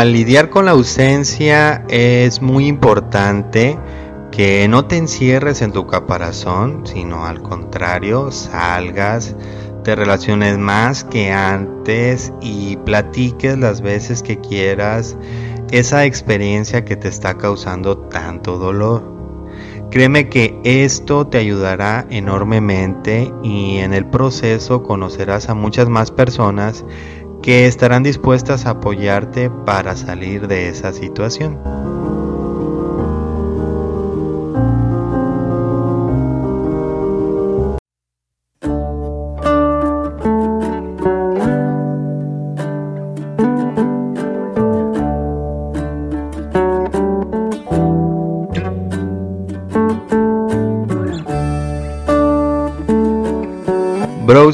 Al 0.00 0.14
lidiar 0.14 0.48
con 0.48 0.64
la 0.64 0.70
ausencia 0.70 1.84
es 1.90 2.40
muy 2.40 2.68
importante 2.68 3.78
que 4.32 4.66
no 4.66 4.86
te 4.86 4.96
encierres 4.96 5.60
en 5.60 5.72
tu 5.72 5.86
caparazón, 5.86 6.86
sino 6.86 7.26
al 7.26 7.42
contrario, 7.42 8.32
salgas, 8.32 9.36
te 9.84 9.94
relaciones 9.94 10.56
más 10.56 11.04
que 11.04 11.32
antes 11.32 12.32
y 12.40 12.78
platiques 12.78 13.58
las 13.58 13.82
veces 13.82 14.22
que 14.22 14.40
quieras 14.40 15.18
esa 15.70 16.06
experiencia 16.06 16.86
que 16.86 16.96
te 16.96 17.08
está 17.08 17.36
causando 17.36 17.98
tanto 17.98 18.56
dolor. 18.56 19.02
Créeme 19.90 20.30
que 20.30 20.58
esto 20.64 21.26
te 21.26 21.36
ayudará 21.36 22.06
enormemente 22.08 23.34
y 23.42 23.78
en 23.78 23.92
el 23.92 24.06
proceso 24.06 24.82
conocerás 24.82 25.50
a 25.50 25.54
muchas 25.54 25.88
más 25.90 26.10
personas 26.10 26.86
que 27.42 27.66
estarán 27.66 28.02
dispuestas 28.02 28.66
a 28.66 28.70
apoyarte 28.70 29.50
para 29.50 29.96
salir 29.96 30.46
de 30.46 30.68
esa 30.68 30.92
situación. 30.92 31.58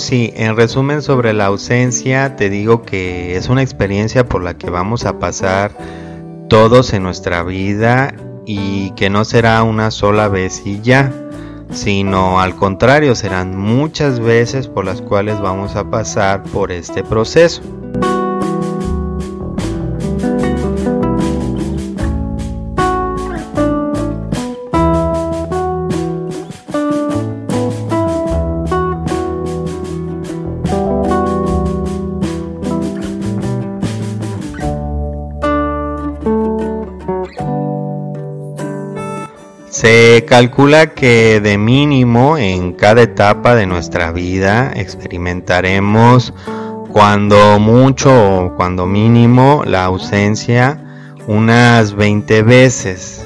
Browsy, 0.06 0.32
en 0.36 0.56
resumen 0.56 1.02
sobre 1.02 1.32
la 1.32 1.46
ausencia, 1.46 2.36
te 2.36 2.48
digo 2.48 2.82
que 2.82 3.36
es 3.36 3.48
una 3.48 3.62
experiencia 3.62 4.24
por 4.24 4.40
la 4.40 4.54
que 4.54 4.70
vamos 4.70 5.04
a 5.04 5.18
pasar 5.18 5.72
todos 6.48 6.92
en 6.92 7.02
nuestra 7.02 7.42
vida 7.42 8.14
y 8.44 8.90
que 8.90 9.10
no 9.10 9.24
será 9.24 9.64
una 9.64 9.90
sola 9.90 10.28
vez 10.28 10.62
y 10.64 10.80
ya, 10.80 11.12
sino 11.72 12.40
al 12.40 12.54
contrario, 12.54 13.16
serán 13.16 13.56
muchas 13.56 14.20
veces 14.20 14.68
por 14.68 14.84
las 14.84 15.02
cuales 15.02 15.40
vamos 15.40 15.74
a 15.74 15.90
pasar 15.90 16.44
por 16.44 16.70
este 16.70 17.02
proceso. 17.02 17.62
Calcula 40.36 40.88
que 40.88 41.40
de 41.40 41.56
mínimo 41.56 42.36
en 42.36 42.74
cada 42.74 43.00
etapa 43.00 43.54
de 43.54 43.64
nuestra 43.64 44.12
vida 44.12 44.70
experimentaremos 44.76 46.34
cuando 46.92 47.58
mucho 47.58 48.10
o 48.44 48.54
cuando 48.54 48.84
mínimo 48.84 49.62
la 49.64 49.84
ausencia 49.84 50.78
unas 51.26 51.94
20 51.94 52.42
veces. 52.42 53.25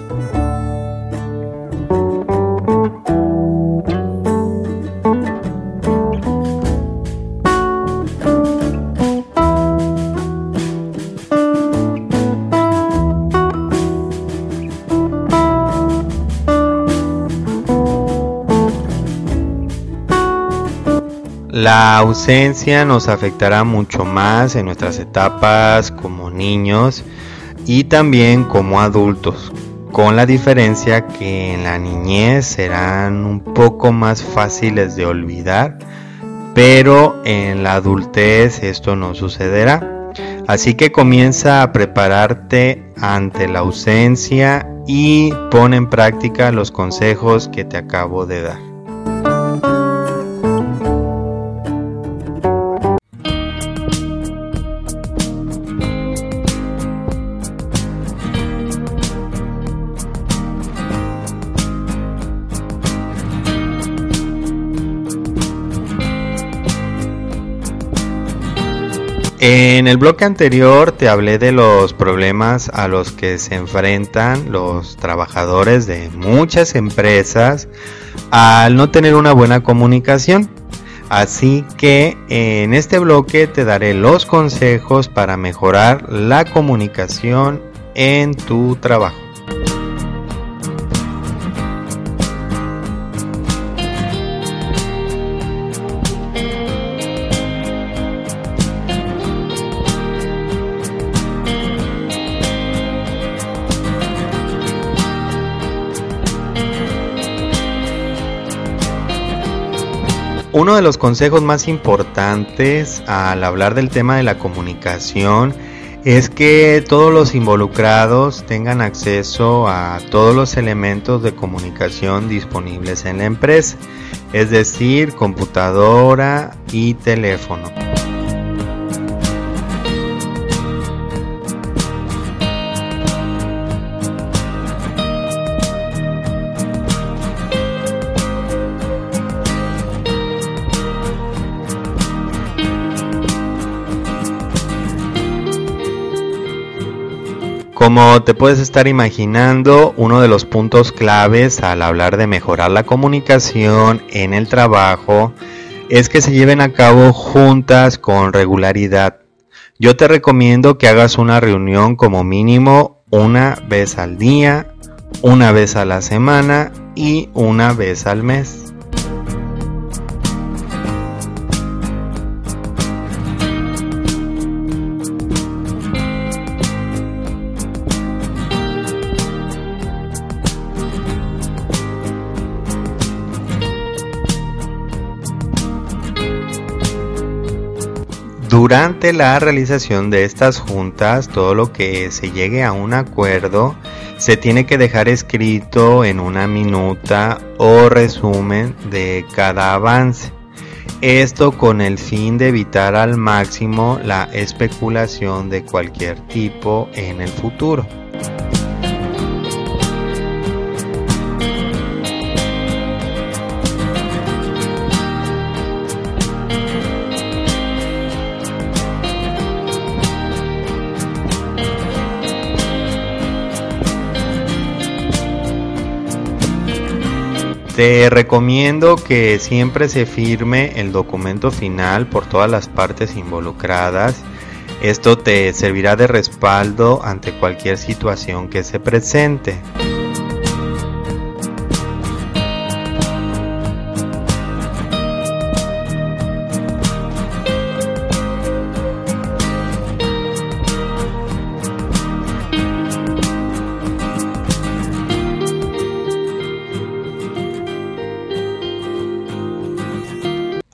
La 21.60 21.98
ausencia 21.98 22.86
nos 22.86 23.08
afectará 23.08 23.64
mucho 23.64 24.06
más 24.06 24.56
en 24.56 24.64
nuestras 24.64 24.98
etapas 24.98 25.90
como 25.90 26.30
niños 26.30 27.04
y 27.66 27.84
también 27.84 28.44
como 28.44 28.80
adultos, 28.80 29.52
con 29.92 30.16
la 30.16 30.24
diferencia 30.24 31.06
que 31.06 31.52
en 31.52 31.64
la 31.64 31.76
niñez 31.76 32.46
serán 32.46 33.26
un 33.26 33.40
poco 33.40 33.92
más 33.92 34.22
fáciles 34.22 34.96
de 34.96 35.04
olvidar, 35.04 35.76
pero 36.54 37.20
en 37.26 37.62
la 37.62 37.74
adultez 37.74 38.62
esto 38.62 38.96
no 38.96 39.14
sucederá. 39.14 40.08
Así 40.46 40.72
que 40.72 40.92
comienza 40.92 41.60
a 41.60 41.72
prepararte 41.72 42.90
ante 42.96 43.48
la 43.48 43.58
ausencia 43.58 44.66
y 44.86 45.30
pon 45.50 45.74
en 45.74 45.90
práctica 45.90 46.52
los 46.52 46.70
consejos 46.70 47.48
que 47.48 47.66
te 47.66 47.76
acabo 47.76 48.24
de 48.24 48.40
dar. 48.44 48.69
En 69.42 69.88
el 69.88 69.96
bloque 69.96 70.26
anterior 70.26 70.92
te 70.92 71.08
hablé 71.08 71.38
de 71.38 71.50
los 71.50 71.94
problemas 71.94 72.68
a 72.68 72.88
los 72.88 73.10
que 73.10 73.38
se 73.38 73.54
enfrentan 73.54 74.52
los 74.52 74.98
trabajadores 74.98 75.86
de 75.86 76.10
muchas 76.10 76.74
empresas 76.74 77.66
al 78.30 78.76
no 78.76 78.90
tener 78.90 79.14
una 79.14 79.32
buena 79.32 79.62
comunicación. 79.62 80.50
Así 81.08 81.64
que 81.78 82.18
en 82.28 82.74
este 82.74 82.98
bloque 82.98 83.46
te 83.46 83.64
daré 83.64 83.94
los 83.94 84.26
consejos 84.26 85.08
para 85.08 85.38
mejorar 85.38 86.12
la 86.12 86.44
comunicación 86.44 87.62
en 87.94 88.34
tu 88.34 88.76
trabajo. 88.76 89.29
Uno 110.60 110.76
de 110.76 110.82
los 110.82 110.98
consejos 110.98 111.40
más 111.40 111.68
importantes 111.68 113.02
al 113.06 113.44
hablar 113.44 113.74
del 113.74 113.88
tema 113.88 114.18
de 114.18 114.22
la 114.22 114.36
comunicación 114.36 115.54
es 116.04 116.28
que 116.28 116.84
todos 116.86 117.10
los 117.10 117.34
involucrados 117.34 118.44
tengan 118.44 118.82
acceso 118.82 119.68
a 119.68 119.98
todos 120.10 120.36
los 120.36 120.58
elementos 120.58 121.22
de 121.22 121.34
comunicación 121.34 122.28
disponibles 122.28 123.06
en 123.06 123.16
la 123.16 123.24
empresa, 123.24 123.78
es 124.34 124.50
decir, 124.50 125.14
computadora 125.14 126.50
y 126.70 126.92
teléfono. 126.92 127.72
Como 147.80 148.22
te 148.24 148.34
puedes 148.34 148.58
estar 148.58 148.88
imaginando, 148.88 149.94
uno 149.96 150.20
de 150.20 150.28
los 150.28 150.44
puntos 150.44 150.92
claves 150.92 151.62
al 151.62 151.80
hablar 151.80 152.18
de 152.18 152.26
mejorar 152.26 152.70
la 152.70 152.82
comunicación 152.82 154.02
en 154.10 154.34
el 154.34 154.48
trabajo 154.48 155.32
es 155.88 156.10
que 156.10 156.20
se 156.20 156.32
lleven 156.32 156.60
a 156.60 156.74
cabo 156.74 157.14
juntas 157.14 157.96
con 157.96 158.34
regularidad. 158.34 159.20
Yo 159.78 159.96
te 159.96 160.08
recomiendo 160.08 160.76
que 160.76 160.88
hagas 160.88 161.16
una 161.16 161.40
reunión 161.40 161.96
como 161.96 162.22
mínimo 162.22 163.02
una 163.08 163.56
vez 163.66 163.96
al 163.96 164.18
día, 164.18 164.74
una 165.22 165.50
vez 165.50 165.74
a 165.74 165.86
la 165.86 166.02
semana 166.02 166.72
y 166.94 167.30
una 167.32 167.72
vez 167.72 168.06
al 168.06 168.22
mes. 168.22 168.59
Durante 188.50 189.12
la 189.12 189.38
realización 189.38 190.10
de 190.10 190.24
estas 190.24 190.58
juntas, 190.58 191.28
todo 191.28 191.54
lo 191.54 191.72
que 191.72 192.10
se 192.10 192.32
llegue 192.32 192.64
a 192.64 192.72
un 192.72 192.94
acuerdo 192.94 193.76
se 194.16 194.36
tiene 194.36 194.66
que 194.66 194.76
dejar 194.76 195.08
escrito 195.08 196.04
en 196.04 196.18
una 196.18 196.48
minuta 196.48 197.38
o 197.58 197.88
resumen 197.88 198.74
de 198.90 199.24
cada 199.36 199.74
avance. 199.74 200.32
Esto 201.00 201.56
con 201.56 201.80
el 201.80 201.96
fin 201.96 202.38
de 202.38 202.48
evitar 202.48 202.96
al 202.96 203.16
máximo 203.16 204.00
la 204.04 204.24
especulación 204.32 205.48
de 205.48 205.64
cualquier 205.64 206.18
tipo 206.26 206.88
en 206.94 207.20
el 207.20 207.28
futuro. 207.28 207.86
Te 227.80 228.10
recomiendo 228.10 228.96
que 228.96 229.38
siempre 229.38 229.88
se 229.88 230.04
firme 230.04 230.78
el 230.78 230.92
documento 230.92 231.50
final 231.50 232.06
por 232.08 232.26
todas 232.26 232.50
las 232.50 232.68
partes 232.68 233.16
involucradas. 233.16 234.16
Esto 234.82 235.16
te 235.16 235.50
servirá 235.54 235.96
de 235.96 236.06
respaldo 236.06 237.00
ante 237.02 237.32
cualquier 237.32 237.78
situación 237.78 238.50
que 238.50 238.64
se 238.64 238.80
presente. 238.80 239.58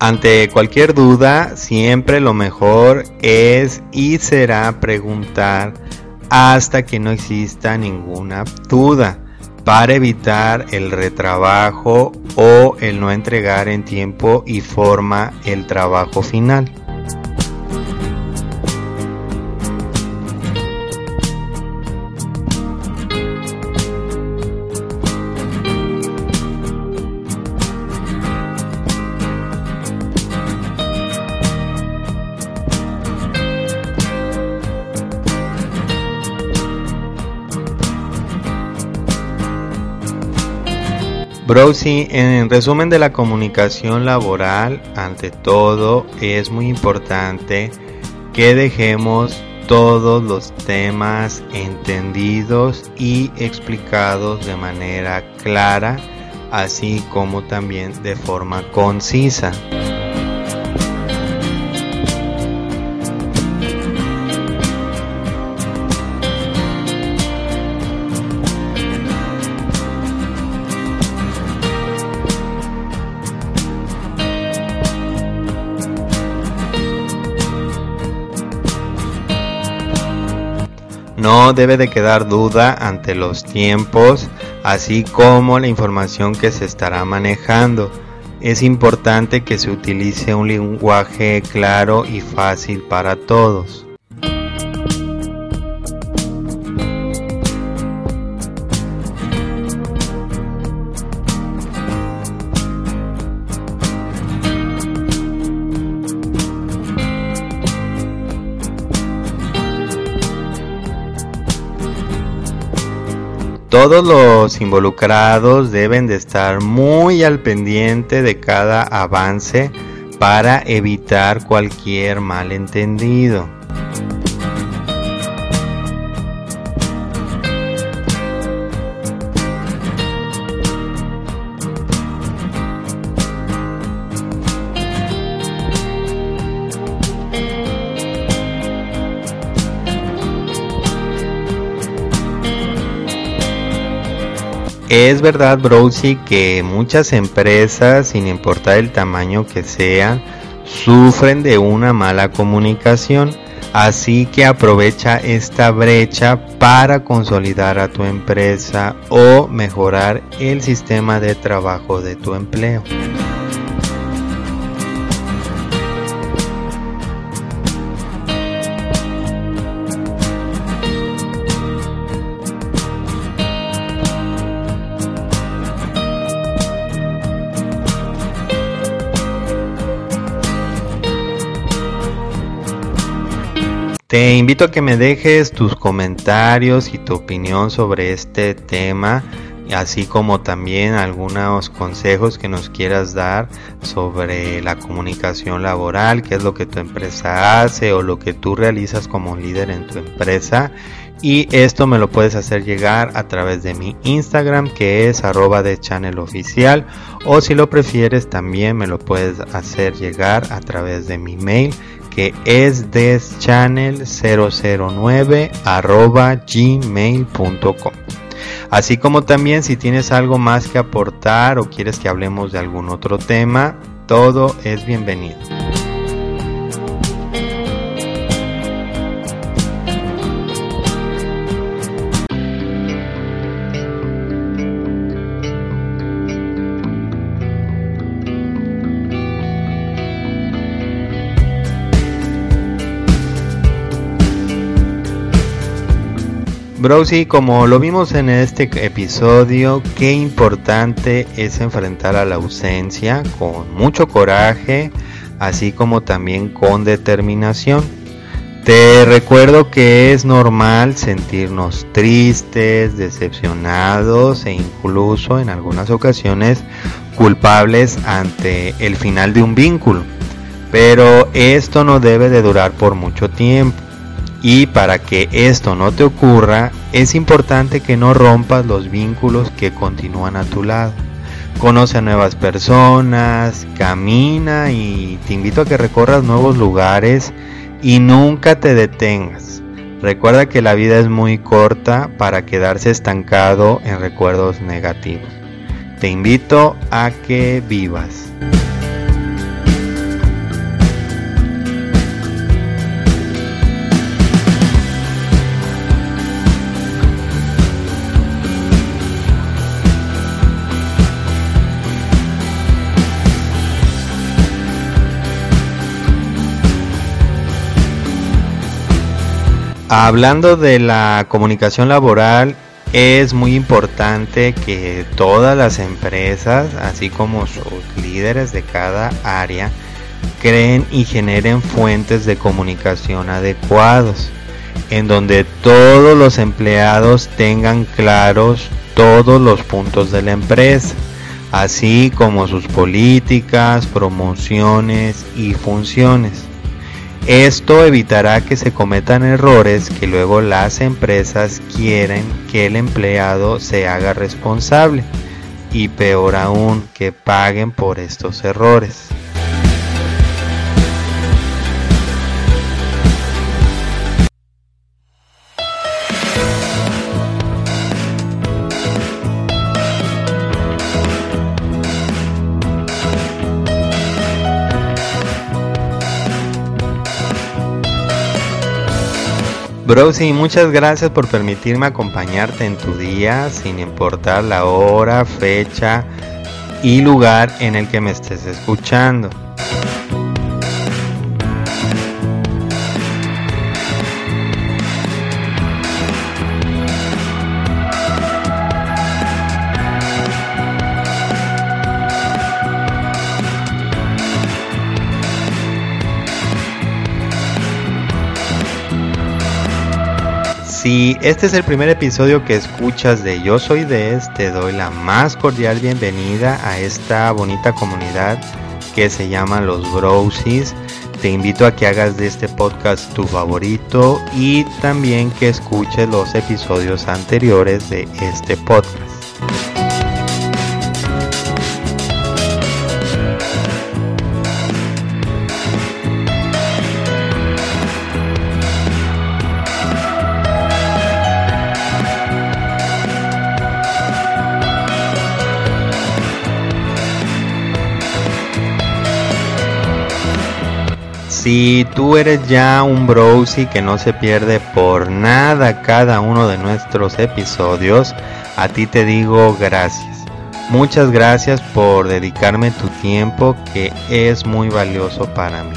Ante 0.07 0.49
cualquier 0.51 0.95
duda, 0.95 1.57
siempre 1.57 2.21
lo 2.21 2.33
mejor 2.33 3.03
es 3.23 3.83
y 3.91 4.19
será 4.19 4.79
preguntar 4.79 5.75
hasta 6.31 6.87
que 6.87 7.01
no 7.01 7.11
exista 7.11 7.77
ninguna 7.77 8.45
duda 8.69 9.19
para 9.65 9.95
evitar 9.95 10.67
el 10.71 10.93
retrabajo 10.93 12.13
o 12.37 12.77
el 12.79 13.01
no 13.01 13.11
entregar 13.11 13.67
en 13.67 13.85
tiempo 13.85 14.45
y 14.47 14.61
forma 14.61 15.33
el 15.45 15.67
trabajo 15.67 16.23
final. 16.23 16.71
Browsing, 41.57 42.09
en 42.11 42.51
resumen 42.51 42.91
de 42.91 42.99
la 42.99 43.15
comunicación 43.15 44.05
laboral, 44.05 44.83
ante 44.95 45.31
todo 45.31 46.07
es 46.21 46.51
muy 46.51 46.69
importante 46.69 47.71
que 48.35 48.55
dejemos 48.55 49.43
todos 49.67 50.23
los 50.23 50.55
temas 50.67 51.43
entendidos 51.55 52.93
y 52.99 53.31
explicados 53.39 54.45
de 54.45 54.55
manera 54.55 55.25
clara, 55.43 55.97
así 56.51 57.03
como 57.11 57.43
también 57.45 58.03
de 58.03 58.17
forma 58.17 58.71
concisa. 58.71 59.53
No 81.27 81.53
debe 81.53 81.77
de 81.77 81.91
quedar 81.91 82.29
duda 82.29 82.73
ante 82.73 83.17
los 83.17 83.43
tiempos, 83.43 84.29
así 84.63 85.03
como 85.03 85.59
la 85.59 85.67
información 85.67 86.37
que 86.37 86.53
se 86.53 86.65
estará 86.65 87.05
manejando. 87.05 87.91
Es 88.41 88.63
importante 88.63 89.43
que 89.43 89.59
se 89.59 89.73
utilice 89.73 90.37
un 90.37 90.47
lenguaje 90.47 91.43
claro 91.43 92.05
y 92.07 92.21
fácil 92.21 92.81
para 92.83 93.17
todos. 93.17 93.86
Todos 113.79 114.07
los 114.07 114.59
involucrados 114.63 115.71
deben 115.71 116.07
de 116.07 116.15
estar 116.15 116.63
muy 116.63 117.23
al 117.23 117.41
pendiente 117.41 118.23
de 118.23 118.41
cada 118.41 118.83
avance 118.83 119.71
para 120.19 120.63
evitar 120.65 121.45
cualquier 121.45 122.23
malentendido. 122.23 123.47
Es 144.97 145.21
verdad, 145.21 145.59
Browsy, 145.59 146.17
que 146.17 146.63
muchas 146.63 147.13
empresas, 147.13 148.09
sin 148.09 148.27
importar 148.27 148.79
el 148.79 148.93
tamaño 148.93 149.47
que 149.47 149.63
sean, 149.63 150.23
sufren 150.65 151.43
de 151.43 151.59
una 151.59 151.93
mala 151.93 152.31
comunicación. 152.31 153.31
Así 153.75 154.25
que 154.25 154.47
aprovecha 154.47 155.19
esta 155.19 155.71
brecha 155.71 156.47
para 156.59 157.05
consolidar 157.05 157.79
a 157.79 157.89
tu 157.89 158.05
empresa 158.05 158.97
o 159.11 159.49
mejorar 159.49 160.23
el 160.41 160.63
sistema 160.63 161.21
de 161.21 161.35
trabajo 161.35 162.01
de 162.01 162.17
tu 162.17 162.35
empleo. 162.35 162.83
Te 184.09 184.37
invito 184.37 184.67
a 184.67 184.71
que 184.71 184.83
me 184.83 184.97
dejes 184.97 185.51
tus 185.51 185.75
comentarios 185.75 186.95
y 186.95 186.99
tu 186.99 187.15
opinión 187.15 187.73
sobre 187.73 188.13
este 188.13 188.55
tema, 188.55 189.25
así 189.75 190.07
como 190.07 190.43
también 190.43 190.95
algunos 190.95 191.71
consejos 191.71 192.39
que 192.39 192.47
nos 192.47 192.71
quieras 192.71 193.15
dar 193.15 193.49
sobre 193.83 194.63
la 194.63 194.77
comunicación 194.79 195.65
laboral, 195.65 196.23
qué 196.23 196.37
es 196.37 196.45
lo 196.45 196.55
que 196.55 196.67
tu 196.67 196.79
empresa 196.79 197.63
hace 197.63 197.93
o 197.93 198.01
lo 198.01 198.21
que 198.21 198.33
tú 198.33 198.55
realizas 198.55 199.09
como 199.09 199.35
líder 199.35 199.71
en 199.71 199.89
tu 199.89 199.99
empresa. 199.99 200.71
Y 201.21 201.49
esto 201.51 201.89
me 201.89 201.99
lo 201.99 202.09
puedes 202.09 202.37
hacer 202.37 202.63
llegar 202.63 203.11
a 203.15 203.27
través 203.27 203.65
de 203.65 203.75
mi 203.75 203.97
Instagram 204.05 204.69
que 204.69 205.09
es 205.09 205.25
arroba 205.25 205.65
de 205.65 205.81
channel 205.81 206.21
oficial 206.21 206.87
o 207.25 207.41
si 207.41 207.55
lo 207.55 207.71
prefieres 207.71 208.29
también 208.29 208.77
me 208.77 208.87
lo 208.87 208.99
puedes 208.99 209.41
hacer 209.41 209.95
llegar 209.95 210.53
a 210.53 210.61
través 210.61 211.09
de 211.09 211.17
mi 211.17 211.37
mail 211.37 211.75
que 212.17 212.35
es 212.47 212.91
deschannel009 212.91 215.51
arroba 215.67 216.35
gmail.com. 216.37 217.93
Así 218.71 218.97
como 218.97 219.23
también 219.23 219.63
si 219.63 219.77
tienes 219.77 220.11
algo 220.11 220.39
más 220.39 220.69
que 220.69 220.79
aportar 220.79 221.59
o 221.59 221.69
quieres 221.69 221.99
que 221.99 222.09
hablemos 222.09 222.53
de 222.53 222.59
algún 222.59 222.89
otro 222.89 223.19
tema, 223.19 223.79
todo 224.07 224.57
es 224.65 224.87
bienvenido. 224.87 225.37
Browsy, 246.87 247.27
como 247.27 247.67
lo 247.67 247.81
vimos 247.81 248.13
en 248.13 248.29
este 248.29 248.71
episodio, 248.85 249.83
qué 249.99 250.13
importante 250.13 251.27
es 251.37 251.61
enfrentar 251.61 252.15
a 252.15 252.25
la 252.25 252.37
ausencia 252.37 253.25
con 253.41 253.75
mucho 253.75 254.07
coraje, 254.07 254.93
así 255.41 255.73
como 255.73 256.03
también 256.03 256.49
con 256.49 256.85
determinación. 256.85 257.83
Te 258.63 259.05
recuerdo 259.05 259.69
que 259.69 260.13
es 260.13 260.25
normal 260.25 260.97
sentirnos 260.97 261.89
tristes, 261.91 262.97
decepcionados 262.97 264.47
e 264.47 264.53
incluso 264.53 265.41
en 265.41 265.49
algunas 265.49 265.91
ocasiones 265.91 266.63
culpables 267.17 267.99
ante 268.07 268.77
el 268.79 268.95
final 268.95 269.35
de 269.35 269.43
un 269.43 269.57
vínculo. 269.57 270.05
Pero 270.71 271.31
esto 271.35 271.83
no 271.83 271.99
debe 271.99 272.29
de 272.31 272.43
durar 272.43 272.71
por 272.71 272.95
mucho 272.95 273.29
tiempo. 273.29 273.86
Y 274.43 274.67
para 274.67 274.99
que 274.99 275.29
esto 275.33 275.75
no 275.75 275.93
te 275.93 276.05
ocurra, 276.05 276.71
es 276.93 277.15
importante 277.15 277.81
que 277.81 277.97
no 277.97 278.15
rompas 278.15 278.67
los 278.67 278.91
vínculos 278.91 279.51
que 279.51 279.73
continúan 279.73 280.37
a 280.37 280.45
tu 280.45 280.63
lado. 280.63 280.93
Conoce 281.59 281.99
a 281.99 282.03
nuevas 282.03 282.35
personas, 282.35 283.67
camina 283.79 284.71
y 284.71 285.19
te 285.27 285.35
invito 285.35 285.63
a 285.63 285.65
que 285.65 285.79
recorras 285.79 286.23
nuevos 286.23 286.59
lugares 286.59 287.33
y 287.83 287.99
nunca 287.99 288.61
te 288.61 288.75
detengas. 288.75 289.63
Recuerda 290.03 290.47
que 290.47 290.61
la 290.61 290.75
vida 290.75 290.99
es 290.99 291.09
muy 291.09 291.39
corta 291.39 292.11
para 292.19 292.45
quedarse 292.45 292.91
estancado 292.91 293.81
en 293.85 293.99
recuerdos 294.01 294.61
negativos. 294.61 295.29
Te 295.99 296.09
invito 296.09 296.77
a 296.91 297.11
que 297.27 297.63
vivas. 297.67 298.29
Hablando 319.89 320.57
de 320.57 320.81
la 320.81 321.27
comunicación 321.29 321.89
laboral, 321.89 322.57
es 322.93 323.35
muy 323.35 323.55
importante 323.55 324.53
que 324.53 325.05
todas 325.15 325.57
las 325.57 325.79
empresas, 325.79 326.75
así 326.75 327.09
como 327.09 327.47
sus 327.47 327.65
líderes 328.03 328.51
de 328.51 328.63
cada 328.63 329.13
área, 329.23 329.71
creen 330.43 330.85
y 330.91 331.05
generen 331.05 331.63
fuentes 331.63 332.27
de 332.27 332.37
comunicación 332.37 333.31
adecuados, 333.31 334.29
en 334.91 335.07
donde 335.07 335.45
todos 335.45 336.19
los 336.19 336.39
empleados 336.39 337.29
tengan 337.37 337.85
claros 337.85 338.69
todos 338.95 339.41
los 339.41 339.63
puntos 339.63 340.11
de 340.11 340.23
la 340.23 340.33
empresa, 340.33 340.97
así 341.53 342.11
como 342.13 342.49
sus 342.49 342.67
políticas, 342.67 343.87
promociones 343.87 345.25
y 345.37 345.55
funciones. 345.55 346.43
Esto 347.27 347.85
evitará 347.85 348.41
que 348.41 348.57
se 348.57 348.73
cometan 348.73 349.25
errores 349.25 349.91
que 349.91 350.07
luego 350.07 350.41
las 350.41 350.81
empresas 350.81 351.61
quieren 351.75 352.25
que 352.51 352.67
el 352.67 352.77
empleado 352.77 353.59
se 353.59 353.89
haga 353.89 354.15
responsable 354.15 355.03
y 355.73 355.89
peor 355.89 356.37
aún 356.37 356.89
que 356.95 357.13
paguen 357.13 357.73
por 357.73 357.99
estos 357.99 358.45
errores. 358.45 359.09
Browsy, 379.87 380.33
muchas 380.33 380.73
gracias 380.73 381.13
por 381.13 381.29
permitirme 381.29 381.87
acompañarte 381.87 382.65
en 382.65 382.77
tu 382.77 382.97
día 382.97 383.49
sin 383.51 383.79
importar 383.79 384.43
la 384.43 384.65
hora, 384.65 385.25
fecha 385.25 386.05
y 386.83 387.03
lugar 387.03 387.53
en 387.61 387.77
el 387.77 387.87
que 387.87 388.01
me 388.01 388.11
estés 388.11 388.47
escuchando. 388.47 389.46
Si 410.87 411.17
este 411.21 411.47
es 411.47 411.53
el 411.53 411.65
primer 411.65 411.89
episodio 411.89 412.45
que 412.45 412.55
escuchas 412.55 413.25
de 413.25 413.43
Yo 413.43 413.59
Soy 413.59 413.83
Des, 413.83 414.33
te 414.35 414.53
doy 414.53 414.73
la 414.73 414.89
más 414.89 415.37
cordial 415.37 415.81
bienvenida 415.81 416.61
a 416.65 416.79
esta 416.79 417.33
bonita 417.33 417.73
comunidad 417.73 418.39
que 418.95 419.11
se 419.11 419.29
llama 419.29 419.61
Los 419.61 419.93
Browsies. 419.93 420.77
Te 421.21 421.31
invito 421.31 421.67
a 421.67 421.75
que 421.75 421.89
hagas 421.89 422.17
de 422.17 422.29
este 422.29 422.49
podcast 422.49 423.13
tu 423.15 423.25
favorito 423.25 424.23
y 424.37 424.63
también 424.81 425.33
que 425.33 425.49
escuches 425.49 426.09
los 426.09 426.37
episodios 426.37 427.09
anteriores 427.09 427.91
de 427.91 428.03
este 428.21 428.57
podcast. 428.57 429.66
Si 451.47 451.87
tú 451.95 452.17
eres 452.17 452.49
ya 452.49 452.83
un 452.83 453.07
browsy 453.07 453.67
que 453.67 453.81
no 453.81 453.99
se 453.99 454.13
pierde 454.13 454.59
por 454.59 455.13
nada 455.13 455.81
cada 455.81 456.19
uno 456.19 456.49
de 456.49 456.59
nuestros 456.59 457.21
episodios, 457.21 458.17
a 458.57 458.67
ti 458.67 458.89
te 458.89 459.05
digo 459.05 459.57
gracias. 459.57 460.25
Muchas 460.71 461.13
gracias 461.13 461.61
por 461.61 462.09
dedicarme 462.09 462.73
tu 462.73 462.89
tiempo 463.01 463.55
que 463.73 463.93
es 464.11 464.45
muy 464.45 464.71
valioso 464.71 465.33
para 465.35 465.63
mí. 465.63 465.77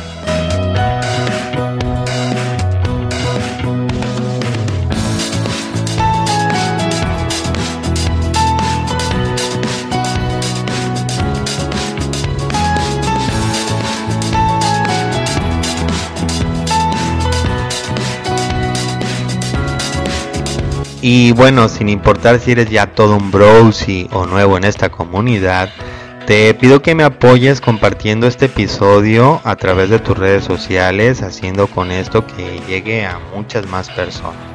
Y 21.11 21.31
bueno, 21.31 21.69
sin 21.69 21.89
importar 21.89 22.39
si 22.39 22.51
eres 22.51 22.69
ya 22.69 22.85
todo 22.85 23.17
un 23.17 23.31
browsy 23.31 24.07
o 24.11 24.27
nuevo 24.27 24.57
en 24.57 24.63
esta 24.63 24.89
comunidad, 24.89 25.71
te 26.27 26.53
pido 26.53 26.83
que 26.83 26.93
me 26.93 27.03
apoyes 27.03 27.61
compartiendo 27.61 28.27
este 28.27 28.45
episodio 28.45 29.41
a 29.43 29.55
través 29.55 29.89
de 29.89 29.97
tus 29.97 30.15
redes 30.15 30.43
sociales, 30.43 31.23
haciendo 31.23 31.65
con 31.65 31.89
esto 31.89 32.27
que 32.27 32.61
llegue 32.67 33.07
a 33.07 33.17
muchas 33.33 33.65
más 33.65 33.89
personas. 33.89 34.48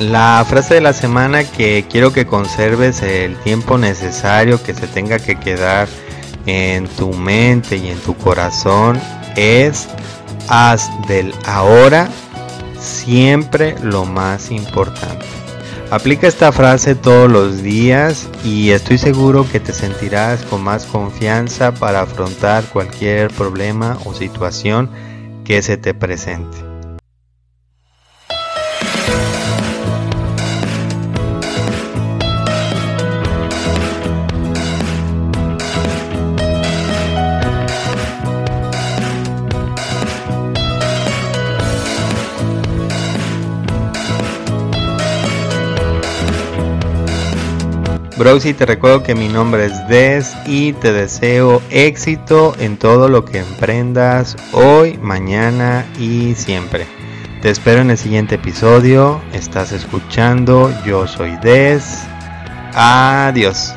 La 0.00 0.42
frase 0.48 0.76
de 0.76 0.80
la 0.80 0.94
semana 0.94 1.44
que 1.44 1.84
quiero 1.86 2.10
que 2.10 2.24
conserves 2.24 3.02
el 3.02 3.36
tiempo 3.36 3.76
necesario 3.76 4.62
que 4.62 4.72
se 4.72 4.86
tenga 4.86 5.18
que 5.18 5.38
quedar 5.38 5.88
en 6.46 6.88
tu 6.88 7.12
mente 7.12 7.76
y 7.76 7.88
en 7.88 7.98
tu 7.98 8.16
corazón 8.16 8.98
es 9.36 9.90
haz 10.48 10.88
del 11.06 11.34
ahora 11.44 12.08
siempre 12.78 13.74
lo 13.82 14.06
más 14.06 14.50
importante. 14.50 15.26
Aplica 15.90 16.28
esta 16.28 16.50
frase 16.50 16.94
todos 16.94 17.30
los 17.30 17.62
días 17.62 18.26
y 18.42 18.70
estoy 18.70 18.96
seguro 18.96 19.46
que 19.52 19.60
te 19.60 19.74
sentirás 19.74 20.40
con 20.44 20.62
más 20.62 20.86
confianza 20.86 21.74
para 21.74 22.00
afrontar 22.00 22.64
cualquier 22.72 23.28
problema 23.28 23.98
o 24.06 24.14
situación 24.14 24.88
que 25.44 25.60
se 25.60 25.76
te 25.76 25.92
presente. 25.92 26.69
Browsy, 48.20 48.52
te 48.52 48.66
recuerdo 48.66 49.02
que 49.02 49.14
mi 49.14 49.28
nombre 49.28 49.64
es 49.64 49.88
Des 49.88 50.36
y 50.44 50.74
te 50.74 50.92
deseo 50.92 51.62
éxito 51.70 52.54
en 52.60 52.76
todo 52.76 53.08
lo 53.08 53.24
que 53.24 53.38
emprendas 53.38 54.36
hoy, 54.52 54.98
mañana 54.98 55.86
y 55.98 56.34
siempre. 56.34 56.86
Te 57.40 57.48
espero 57.48 57.80
en 57.80 57.88
el 57.88 57.96
siguiente 57.96 58.34
episodio. 58.34 59.22
Estás 59.32 59.72
escuchando, 59.72 60.70
yo 60.84 61.06
soy 61.06 61.38
Des. 61.38 62.02
Adiós. 62.74 63.72